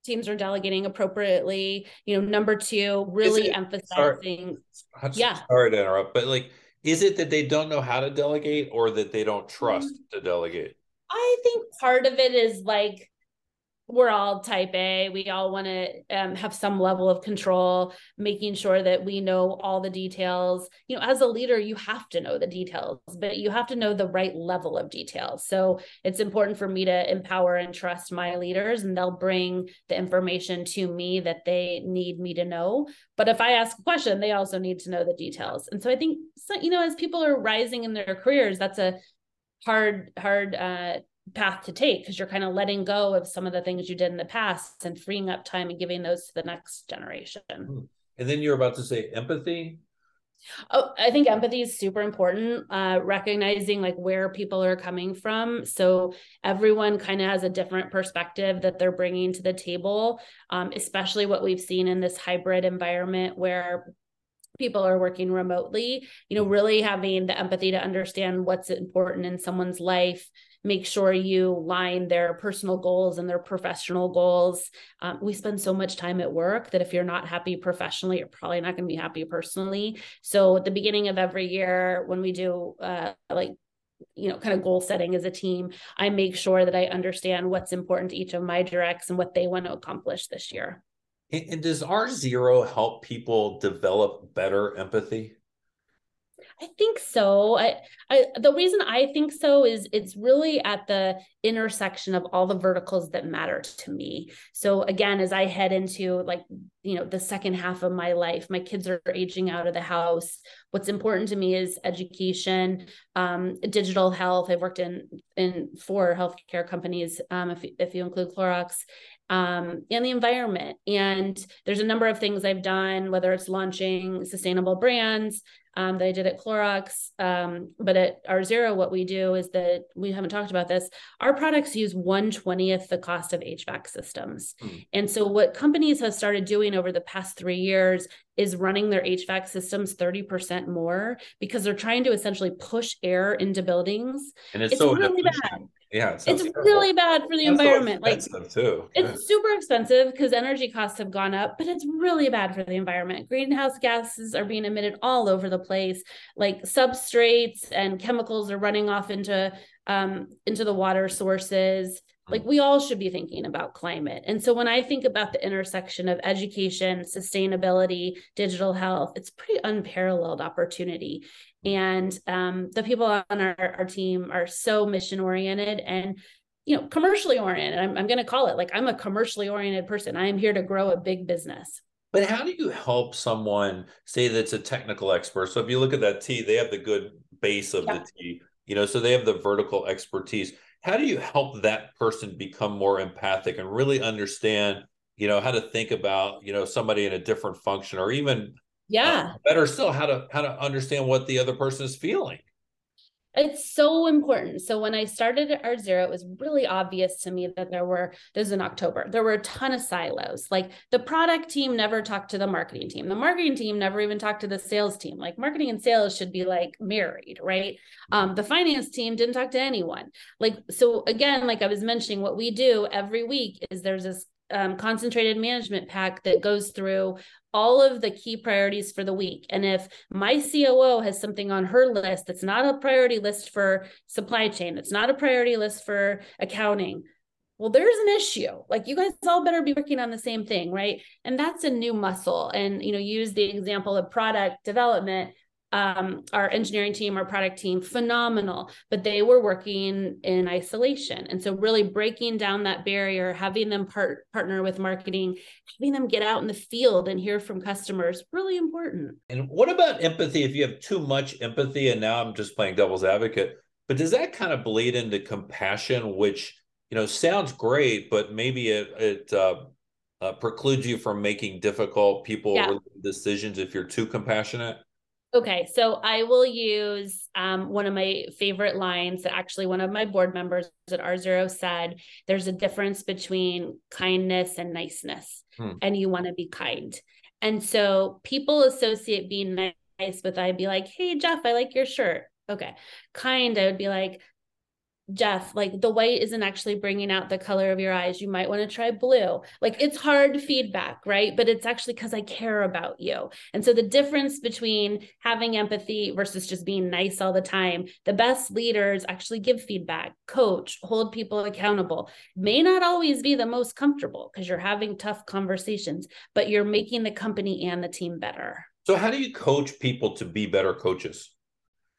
teams 0.05 0.29
are 0.29 0.37
delegating 0.37 0.87
appropriately. 0.87 1.89
You 2.07 2.21
know, 2.21 2.27
number 2.27 2.57
two, 2.57 3.07
really 3.11 3.49
it, 3.49 3.57
emphasizing. 3.57 4.57
Sorry, 4.71 5.13
yeah. 5.15 5.39
Sorry 5.47 5.71
to 5.73 5.79
interrupt, 5.79 6.15
but 6.15 6.27
like, 6.27 6.51
is 6.85 7.03
it 7.03 7.17
that 7.17 7.31
they 7.31 7.47
don't 7.47 7.69
know 7.69 7.81
how 7.81 8.01
to 8.01 8.11
delegate 8.11 8.69
or 8.73 8.91
that 8.91 9.13
they 9.13 9.25
don't 9.25 9.49
trust 9.49 9.89
mm-hmm. 9.89 10.19
to 10.19 10.25
delegate? 10.25 10.77
I 11.11 11.37
think 11.43 11.67
part 11.81 12.07
of 12.07 12.15
it 12.15 12.33
is 12.33 12.63
like 12.63 13.11
we're 13.93 14.09
all 14.09 14.41
type 14.41 14.75
A. 14.75 15.11
We 15.11 15.29
all 15.29 15.53
want 15.53 15.67
to 15.67 15.89
um, 16.11 16.35
have 16.35 16.55
some 16.55 16.81
level 16.81 17.11
of 17.11 17.23
control, 17.23 17.93
making 18.17 18.55
sure 18.55 18.83
that 18.83 19.05
we 19.05 19.21
know 19.21 19.53
all 19.61 19.83
the 19.83 19.91
details. 19.91 20.71
You 20.89 20.97
know, 20.97 21.03
as 21.03 21.21
a 21.21 21.27
leader, 21.27 21.59
you 21.59 21.75
have 21.75 22.09
to 22.09 22.23
know 22.23 22.39
the 22.39 22.47
details, 22.47 23.01
but 23.19 23.37
you 23.37 23.51
have 23.51 23.67
to 23.67 23.77
know 23.77 23.93
the 23.93 24.09
right 24.09 24.35
level 24.35 24.79
of 24.79 24.89
details. 24.89 25.47
So 25.47 25.81
it's 26.05 26.21
important 26.21 26.57
for 26.57 26.67
me 26.67 26.87
to 26.87 27.11
empower 27.11 27.57
and 27.57 27.75
trust 27.75 28.13
my 28.13 28.37
leaders, 28.37 28.83
and 28.83 28.97
they'll 28.97 29.11
bring 29.11 29.69
the 29.91 29.97
information 29.99 30.65
to 30.65 30.89
me 30.89 31.21
that 31.21 31.45
they 31.45 31.83
need 31.85 32.19
me 32.19 32.33
to 32.35 32.47
know. 32.47 32.89
But 33.19 33.29
if 33.29 33.43
I 33.43 33.53
ask 33.53 33.79
a 33.79 33.83
question, 33.83 34.21
they 34.21 34.33
also 34.33 34.59
need 34.59 34.79
to 34.81 34.91
know 34.91 35.05
the 35.05 35.13
details. 35.13 35.69
And 35.71 35.83
so 35.83 35.91
I 35.91 35.97
think, 35.97 36.17
you 36.63 36.71
know, 36.71 36.83
as 36.83 36.95
people 36.95 37.23
are 37.23 37.39
rising 37.39 37.85
in 37.85 37.93
their 37.93 38.19
careers, 38.25 38.59
that's 38.59 38.79
a 38.79 38.95
hard, 39.67 40.13
hard 40.19 40.55
uh, 40.55 41.01
path 41.35 41.65
to 41.65 41.73
take 41.73 42.01
because 42.01 42.19
you're 42.19 42.29
kind 42.29 42.45
of 42.45 42.53
letting 42.53 42.85
go 42.85 43.15
of 43.15 43.29
some 43.29 43.47
of 43.47 43.53
the 43.53 43.63
things 43.63 43.89
you 43.89 43.95
did 43.95 44.11
in 44.11 44.17
the 44.17 44.25
past 44.25 44.85
and 44.85 45.01
freeing 45.01 45.31
up 45.31 45.45
time 45.45 45.71
and 45.71 45.79
giving 45.79 46.03
those 46.03 46.27
to 46.27 46.35
the 46.35 46.43
next 46.43 46.89
generation. 46.89 47.43
Hmm. 47.49 47.79
And 48.19 48.29
then 48.29 48.41
you're 48.41 48.55
about 48.55 48.75
to 48.77 48.83
say 48.83 49.09
empathy. 49.15 49.79
Oh, 50.71 50.91
I 50.99 51.11
think 51.11 51.29
empathy 51.29 51.63
is 51.63 51.79
super 51.79 52.03
important. 52.03 52.67
Uh, 52.69 52.99
recognizing 53.03 53.81
like 53.81 53.95
where 53.95 54.29
people 54.29 54.63
are 54.63 54.77
coming 54.77 55.15
from, 55.15 55.65
so 55.65 56.15
everyone 56.43 56.99
kind 56.99 57.23
of 57.23 57.31
has 57.31 57.45
a 57.45 57.49
different 57.49 57.93
perspective 57.93 58.63
that 58.63 58.79
they're 58.79 58.93
bringing 58.93 59.33
to 59.35 59.43
the 59.43 59.53
table. 59.53 60.21
Um, 60.51 60.73
especially 60.75 61.27
what 61.27 61.45
we've 61.45 61.61
seen 61.61 61.87
in 61.87 62.01
this 62.01 62.17
hybrid 62.17 62.65
environment 62.65 63.39
where 63.39 63.95
people 64.59 64.83
are 64.83 64.99
working 64.99 65.31
remotely. 65.31 66.09
You 66.29 66.37
know, 66.37 66.45
really 66.45 66.81
having 66.83 67.27
the 67.27 67.39
empathy 67.39 67.71
to 67.71 67.83
understand 67.83 68.45
what's 68.45 68.71
important 68.71 69.27
in 69.27 69.39
someone's 69.39 69.81
life 69.81 70.29
make 70.65 70.87
sure 70.87 71.13
you 71.13 71.55
line 71.67 72.09
their 72.09 72.35
personal 72.35 72.77
goals 72.77 73.19
and 73.19 73.29
their 73.29 73.39
professional 73.39 74.11
goals. 74.11 74.71
Um, 75.01 75.19
we 75.21 75.33
spend 75.33 75.61
so 75.61 75.75
much 75.75 75.97
time 75.97 76.21
at 76.21 76.33
work 76.33 76.71
that 76.71 76.83
if 76.83 76.93
you're 76.93 77.05
not 77.05 77.27
happy 77.27 77.57
professionally, 77.57 78.19
you're 78.19 78.29
probably 78.29 78.61
not 78.61 78.77
going 78.77 78.89
to 78.89 78.93
be 78.93 78.97
happy 78.97 79.25
personally. 79.25 80.01
So 80.21 80.57
at 80.57 80.65
the 80.65 80.71
beginning 80.71 81.09
of 81.09 81.19
every 81.19 81.49
year, 81.49 82.05
when 82.07 82.21
we 82.21 82.33
do 82.33 82.75
uh, 82.81 83.13
like 83.31 83.53
you 84.15 84.29
know 84.29 84.39
kind 84.39 84.55
of 84.55 84.63
goal 84.63 84.81
setting 84.81 85.15
as 85.15 85.25
a 85.25 85.31
team 85.31 85.71
i 85.97 86.11
make 86.11 86.35
sure 86.35 86.65
that 86.65 86.75
i 86.75 86.87
understand 86.87 87.49
what's 87.49 87.73
important 87.73 88.11
to 88.11 88.17
each 88.17 88.35
of 88.35 88.43
my 88.43 88.61
directs 88.61 89.11
and 89.11 89.17
what 89.17 89.33
they 89.33 89.47
want 89.47 89.65
to 89.65 89.73
accomplish 89.73 90.27
this 90.27 90.53
year 90.53 90.83
and 91.31 91.63
does 91.63 91.85
r 91.85 92.11
zero 92.11 92.63
help 92.63 93.05
people 93.05 93.61
develop 93.61 94.35
better 94.35 94.77
empathy 94.77 95.37
I 96.61 96.69
think 96.79 96.99
so. 96.99 97.59
I, 97.59 97.77
I 98.11 98.27
the 98.41 98.55
reason 98.55 98.81
I 98.81 99.11
think 99.13 99.33
so 99.33 99.65
is 99.65 99.89
it's 99.93 100.17
really 100.17 100.63
at 100.63 100.87
the 100.87 101.19
intersection 101.43 102.15
of 102.15 102.25
all 102.33 102.47
the 102.47 102.59
verticals 102.59 103.11
that 103.11 103.27
matter 103.27 103.61
to 103.61 103.91
me. 103.91 104.31
So 104.53 104.83
again, 104.83 105.21
as 105.21 105.33
I 105.33 105.47
head 105.47 105.73
into 105.73 106.23
like 106.23 106.43
you 106.83 106.97
know 106.97 107.05
the 107.05 107.21
second 107.21 107.55
half 107.55 107.83
of 107.83 107.93
my 107.93 108.13
life, 108.13 108.49
my 108.51 108.61
kids 108.61 108.89
are 108.89 109.03
aging 109.13 109.51
out 109.51 109.67
of 109.67 109.75
the 109.75 109.81
house. 109.81 110.39
What's 110.71 110.89
important 110.89 111.29
to 111.29 111.37
me 111.37 111.55
is 111.55 111.79
education, 111.85 112.87
um, 113.17 113.61
digital 113.61 114.11
health. 114.11 114.51
I've 114.51 114.61
worked 114.61 114.79
in 114.79 115.09
in 115.37 115.71
four 115.77 116.15
healthcare 116.15 116.67
companies, 116.67 117.21
um, 117.31 117.51
if 117.51 117.65
if 117.79 117.95
you 117.95 118.05
include 118.05 118.35
Clorox, 118.37 118.75
um, 119.31 119.85
and 119.91 120.05
the 120.05 120.11
environment. 120.11 120.77
And 120.87 121.45
there's 121.65 121.81
a 121.81 121.85
number 121.85 122.07
of 122.07 122.19
things 122.19 122.45
I've 122.45 122.63
done, 122.63 123.11
whether 123.11 123.33
it's 123.33 123.49
launching 123.49 124.25
sustainable 124.25 124.77
brands, 124.77 125.43
um, 125.75 125.99
that 125.99 126.07
I 126.07 126.13
did 126.13 126.27
at 126.27 126.39
Clorox. 126.39 127.11
Um, 127.19 127.73
but 127.79 127.97
at 127.97 128.21
R 128.29 128.45
Zero, 128.45 128.75
what 128.75 128.93
we 128.93 129.05
do 129.05 129.35
is 129.35 129.51
that 129.51 129.85
we 129.97 130.13
haven't 130.13 130.31
talked 130.31 130.51
about 130.51 130.69
this. 130.69 130.89
Our 131.21 131.35
products 131.35 131.75
use 131.77 131.95
120th 131.95 132.89
the 132.89 132.99
cost 132.99 133.33
of 133.33 133.41
HVAC 133.41 133.87
systems. 133.87 134.55
Mm. 134.63 134.87
And 134.93 135.11
so 135.11 135.27
what 135.27 135.55
companies 135.55 136.01
have 136.01 136.15
started 136.15 136.45
doing 136.45 136.75
over 136.75 136.93
the 136.93 137.01
past 137.01 137.37
three 137.37 137.57
years 137.57 138.07
is 138.37 138.57
running 138.57 138.91
their 138.91 139.03
HVAC 139.03 139.49
systems 139.49 139.95
30% 139.95 140.67
more 140.67 141.19
because 141.39 141.65
they're 141.65 141.75
trying 141.75 142.05
to 142.05 142.13
essentially 142.13 142.51
push 142.51 142.97
air 143.03 143.35
into 143.35 143.63
buildings. 143.63 144.33
And 144.55 144.63
it's, 144.63 144.73
it's 144.73 144.81
so 144.81 144.95
really 144.95 145.23
bad. 145.23 145.69
Yeah, 145.93 146.15
it 146.15 146.25
it's 146.27 146.43
terrible. 146.43 146.63
really 146.63 146.93
bad 146.95 147.23
for 147.23 147.37
the 147.37 147.45
That's 147.45 147.61
environment. 147.61 148.03
like 148.03 148.21
too. 148.51 148.89
It's 148.95 149.29
super 149.29 149.49
expensive 149.51 150.11
because 150.13 150.33
energy 150.33 150.71
costs 150.71 150.97
have 150.99 151.11
gone 151.11 151.35
up, 151.35 151.59
but 151.59 151.69
it's 151.69 151.85
really 151.87 152.31
bad 152.31 152.55
for 152.55 152.65
the 152.65 152.77
environment. 152.77 153.29
Greenhouse 153.29 153.79
gases 153.79 154.35
are 154.35 154.47
being 154.47 154.65
emitted 154.65 154.97
all 155.03 155.29
over 155.29 155.51
the 155.51 155.59
place. 155.59 156.03
Like 156.35 156.63
substrates 156.63 157.67
and 157.73 158.01
chemicals 158.01 158.51
are 158.51 158.57
running 158.59 158.89
off 158.89 159.11
into 159.11 159.53
um, 159.87 160.29
into 160.47 160.65
the 160.65 160.73
water 160.73 161.09
sources. 161.11 162.01
Like 162.33 162.45
we 162.45 162.59
all 162.59 162.81
should 162.81 162.99
be 162.99 163.11
thinking 163.11 163.47
about 163.47 163.75
climate. 163.75 164.25
And 164.27 164.43
so 164.43 164.55
when 164.55 164.67
I 164.67 164.83
think 164.83 165.05
about 165.05 165.33
the 165.33 165.45
intersection 165.45 166.09
of 166.09 166.21
education, 166.25 167.01
sustainability, 167.01 168.15
digital 168.35 168.73
health, 168.73 169.13
it's 169.17 169.31
pretty 169.31 169.61
unparalleled 169.63 170.41
opportunity. 170.41 171.25
And 171.65 172.19
um, 172.27 172.71
the 172.73 172.83
people 172.83 173.07
on 173.07 173.41
our, 173.41 173.77
our 173.79 173.85
team 173.85 174.31
are 174.33 174.47
so 174.47 174.87
mission 174.87 175.21
oriented 175.21 175.79
and 175.81 176.19
you 176.65 176.77
know 176.77 176.89
commercially 176.89 177.39
oriented. 177.39 177.79
I'm, 177.79 177.97
I'm 177.97 178.07
going 178.07 178.19
to 178.19 178.25
call 178.25 178.49
it 178.49 178.57
like 178.57 178.71
I'm 178.75 178.89
a 178.89 178.95
commercially 178.95 179.49
oriented 179.49 179.87
person. 179.87 180.17
I 180.17 180.27
am 180.27 180.39
here 180.39 180.53
to 180.53 180.63
grow 180.63 180.91
a 180.91 180.97
big 180.97 181.27
business. 181.27 181.81
But 182.13 182.29
how 182.29 182.45
do 182.45 182.53
you 182.53 182.69
help 182.69 183.15
someone 183.15 183.87
say 184.05 184.29
that's 184.29 184.53
a 184.53 184.59
technical 184.59 185.13
expert? 185.13 185.49
So 185.49 185.61
if 185.61 185.71
you 185.71 185.81
look 185.81 185.95
at 185.95 186.03
that 186.03 186.21
T, 186.21 186.43
they 186.43 186.57
have 186.57 186.71
the 186.71 186.79
good 186.79 187.13
base 187.41 187.73
of 187.73 187.85
yeah. 187.85 187.99
the 187.99 188.07
T, 188.19 188.43
you 188.67 188.75
know, 188.75 188.85
so 188.85 189.01
they 189.01 189.13
have 189.13 189.25
the 189.25 189.39
vertical 189.39 189.87
expertise. 189.87 190.53
How 190.83 190.97
do 190.97 191.07
you 191.07 191.19
help 191.19 191.63
that 191.63 191.95
person 191.97 192.37
become 192.37 192.73
more 192.73 193.01
empathic 193.01 193.59
and 193.59 193.73
really 193.73 194.03
understand, 194.03 194.85
you 195.17 195.29
know, 195.29 195.41
how 195.41 195.53
to 195.53 195.61
think 195.61 195.91
about, 195.91 196.45
you 196.45 196.53
know, 196.53 196.65
somebody 196.65 197.07
in 197.07 197.13
a 197.13 197.19
different 197.19 197.57
function 197.59 197.99
or 197.99 198.11
even 198.11 198.55
yeah. 198.89 199.33
uh, 199.35 199.39
better 199.45 199.67
still 199.67 199.93
how 199.93 200.07
to 200.07 200.27
how 200.31 200.43
to 200.43 200.61
understand 200.61 201.07
what 201.07 201.27
the 201.27 201.39
other 201.39 201.55
person 201.55 201.85
is 201.85 201.97
feeling 201.97 202.39
it's 203.35 203.73
so 203.75 204.07
important. 204.07 204.61
So 204.61 204.79
when 204.79 204.95
I 204.95 205.05
started 205.05 205.51
at 205.51 205.65
R 205.65 205.77
Zero, 205.79 206.05
it 206.05 206.11
was 206.11 206.27
really 206.39 206.67
obvious 206.67 207.23
to 207.23 207.31
me 207.31 207.49
that 207.57 207.71
there 207.71 207.85
were, 207.85 208.15
this 208.35 208.49
is 208.49 208.53
in 208.53 208.61
October, 208.61 209.09
there 209.11 209.23
were 209.23 209.33
a 209.33 209.41
ton 209.41 209.73
of 209.73 209.81
silos. 209.81 210.49
Like 210.51 210.71
the 210.91 210.99
product 210.99 211.49
team 211.49 211.77
never 211.77 212.03
talked 212.03 212.33
to 212.33 212.39
the 212.39 212.47
marketing 212.47 212.91
team. 212.91 213.09
The 213.09 213.15
marketing 213.15 213.57
team 213.57 213.79
never 213.79 214.01
even 214.01 214.19
talked 214.19 214.43
to 214.43 214.49
the 214.49 214.59
sales 214.59 214.99
team. 214.99 215.19
Like 215.19 215.39
marketing 215.39 215.71
and 215.71 215.83
sales 215.83 216.17
should 216.17 216.33
be 216.33 216.45
like 216.45 216.77
married, 216.81 217.39
right? 217.43 217.77
Um, 218.11 218.35
the 218.35 218.45
finance 218.45 218.91
team 218.91 219.17
didn't 219.17 219.35
talk 219.35 219.51
to 219.53 219.61
anyone. 219.61 220.11
Like, 220.39 220.57
so 220.71 221.05
again, 221.07 221.47
like 221.47 221.63
I 221.63 221.69
was 221.69 221.83
mentioning, 221.83 222.21
what 222.21 222.37
we 222.37 222.51
do 222.51 222.87
every 222.91 223.25
week 223.25 223.65
is 223.71 223.83
there's 223.83 224.05
this 224.05 224.27
um, 224.53 224.77
concentrated 224.77 225.39
management 225.39 225.89
pack 225.89 226.23
that 226.25 226.43
goes 226.43 226.73
through 226.73 227.17
all 227.55 227.83
of 227.83 228.01
the 228.01 228.11
key 228.11 228.37
priorities 228.37 228.93
for 228.93 229.05
the 229.05 229.13
week. 229.13 229.47
And 229.51 229.65
if 229.65 229.89
my 230.11 230.41
COO 230.41 231.01
has 231.01 231.21
something 231.21 231.51
on 231.51 231.67
her 231.67 231.87
list 231.87 232.27
that's 232.27 232.43
not 232.43 232.65
a 232.65 232.79
priority 232.79 233.19
list 233.19 233.51
for 233.51 233.87
supply 234.07 234.49
chain, 234.49 234.79
it's 234.79 234.93
not 234.93 235.11
a 235.11 235.15
priority 235.15 235.57
list 235.57 235.85
for 235.85 236.23
accounting, 236.39 237.03
well, 237.59 237.71
there's 237.71 237.97
an 237.97 238.17
issue. 238.17 238.63
Like 238.69 238.89
you 238.89 238.97
guys 238.97 239.13
all 239.29 239.45
better 239.45 239.63
be 239.63 239.73
working 239.73 240.01
on 240.01 240.11
the 240.11 240.19
same 240.19 240.45
thing, 240.45 240.73
right? 240.73 241.01
And 241.25 241.39
that's 241.39 241.63
a 241.63 241.71
new 241.71 241.95
muscle. 241.95 242.51
And 242.51 242.83
you 242.83 242.91
know, 242.91 242.99
use 242.99 243.35
the 243.35 243.45
example 243.45 243.97
of 243.97 244.11
product 244.11 244.65
development 244.65 245.35
um, 245.73 246.25
our 246.33 246.51
engineering 246.51 246.93
team, 246.93 247.17
our 247.17 247.25
product 247.25 247.59
team, 247.59 247.81
phenomenal, 247.81 248.71
but 248.91 249.03
they 249.03 249.23
were 249.23 249.43
working 249.43 250.19
in 250.23 250.47
isolation. 250.47 251.27
And 251.29 251.43
so, 251.43 251.55
really 251.55 251.83
breaking 251.83 252.37
down 252.37 252.65
that 252.65 252.85
barrier, 252.85 253.33
having 253.33 253.69
them 253.71 253.87
part, 253.87 254.27
partner 254.33 254.63
with 254.63 254.79
marketing, 254.79 255.37
having 255.79 255.93
them 255.93 256.09
get 256.09 256.23
out 256.23 256.43
in 256.43 256.49
the 256.49 256.55
field 256.55 257.09
and 257.09 257.19
hear 257.19 257.41
from 257.41 257.61
customers, 257.61 258.23
really 258.33 258.57
important. 258.57 259.17
And 259.29 259.49
what 259.49 259.71
about 259.71 260.05
empathy? 260.05 260.45
If 260.45 260.55
you 260.55 260.67
have 260.67 260.81
too 260.81 261.01
much 261.01 261.41
empathy, 261.41 261.89
and 261.89 262.01
now 262.01 262.23
I'm 262.23 262.35
just 262.35 262.55
playing 262.55 262.77
devil's 262.77 263.05
advocate, 263.05 263.57
but 263.89 263.97
does 263.97 264.11
that 264.11 264.33
kind 264.33 264.53
of 264.53 264.65
bleed 264.65 264.95
into 264.95 265.21
compassion, 265.21 266.17
which 266.17 266.55
you 266.91 266.97
know 266.97 267.07
sounds 267.07 267.53
great, 267.53 268.11
but 268.11 268.33
maybe 268.33 268.69
it 268.69 268.93
it 268.99 269.33
uh, 269.33 269.57
uh, 270.21 270.33
precludes 270.35 270.87
you 270.87 270.99
from 270.99 271.23
making 271.23 271.61
difficult 271.61 272.25
people 272.25 272.55
yeah. 272.55 272.75
decisions 273.03 273.59
if 273.59 273.73
you're 273.73 273.85
too 273.85 274.07
compassionate? 274.07 274.77
Okay, 275.35 275.67
so 275.73 275.95
I 275.95 276.25
will 276.25 276.45
use 276.45 277.27
um, 277.35 277.71
one 277.71 277.87
of 277.87 277.95
my 277.95 278.27
favorite 278.39 278.77
lines 278.77 279.23
that 279.23 279.35
actually 279.35 279.65
one 279.65 279.81
of 279.81 279.91
my 279.91 280.05
board 280.05 280.35
members 280.35 280.69
at 280.91 281.01
R0 281.01 281.51
said 281.51 282.01
there's 282.27 282.49
a 282.49 282.53
difference 282.53 283.03
between 283.03 283.79
kindness 283.91 284.59
and 284.59 284.75
niceness, 284.75 285.43
hmm. 285.57 285.73
and 285.81 285.97
you 285.97 286.11
want 286.11 286.27
to 286.27 286.35
be 286.35 286.49
kind. 286.49 286.95
And 287.41 287.63
so 287.63 288.21
people 288.25 288.63
associate 288.65 289.31
being 289.31 289.55
nice 289.99 290.21
with, 290.23 290.39
I'd 290.39 290.59
be 290.59 290.67
like, 290.67 290.87
hey, 290.87 291.19
Jeff, 291.19 291.41
I 291.47 291.55
like 291.55 291.75
your 291.75 291.87
shirt. 291.87 292.25
Okay. 292.49 292.75
Kind, 293.15 293.59
I 293.59 293.67
would 293.67 293.79
be 293.79 293.89
like, 293.89 294.21
Jeff, 295.13 295.55
like 295.55 295.81
the 295.81 295.91
white 295.91 296.23
isn't 296.23 296.43
actually 296.43 296.77
bringing 296.77 297.11
out 297.11 297.29
the 297.29 297.39
color 297.39 297.73
of 297.73 297.81
your 297.81 297.93
eyes. 297.93 298.21
You 298.21 298.29
might 298.29 298.49
want 298.49 298.61
to 298.63 298.75
try 298.75 298.91
blue. 298.91 299.41
Like 299.61 299.81
it's 299.81 299.97
hard 299.97 300.41
feedback, 300.41 301.05
right? 301.07 301.37
But 301.37 301.49
it's 301.49 301.67
actually 301.67 301.95
because 301.95 302.15
I 302.15 302.23
care 302.23 302.63
about 302.63 303.01
you. 303.01 303.31
And 303.53 303.65
so 303.65 303.73
the 303.73 303.83
difference 303.83 304.41
between 304.41 305.07
having 305.21 305.57
empathy 305.57 306.13
versus 306.15 306.47
just 306.47 306.65
being 306.65 306.91
nice 306.91 307.21
all 307.21 307.33
the 307.33 307.41
time, 307.41 307.87
the 308.05 308.13
best 308.13 308.51
leaders 308.51 309.05
actually 309.09 309.41
give 309.41 309.63
feedback, 309.63 310.15
coach, 310.27 310.79
hold 310.83 311.13
people 311.13 311.45
accountable. 311.45 312.11
May 312.37 312.63
not 312.63 312.83
always 312.83 313.23
be 313.23 313.35
the 313.35 313.47
most 313.47 313.77
comfortable 313.77 314.31
because 314.33 314.49
you're 314.49 314.59
having 314.59 314.97
tough 314.97 315.27
conversations, 315.27 316.07
but 316.35 316.49
you're 316.49 316.65
making 316.65 317.03
the 317.03 317.11
company 317.11 317.67
and 317.67 317.83
the 317.83 317.89
team 317.89 318.19
better. 318.19 318.65
So, 318.85 318.97
how 318.97 319.11
do 319.11 319.21
you 319.21 319.33
coach 319.33 319.79
people 319.79 320.17
to 320.17 320.25
be 320.25 320.47
better 320.47 320.75
coaches? 320.75 321.31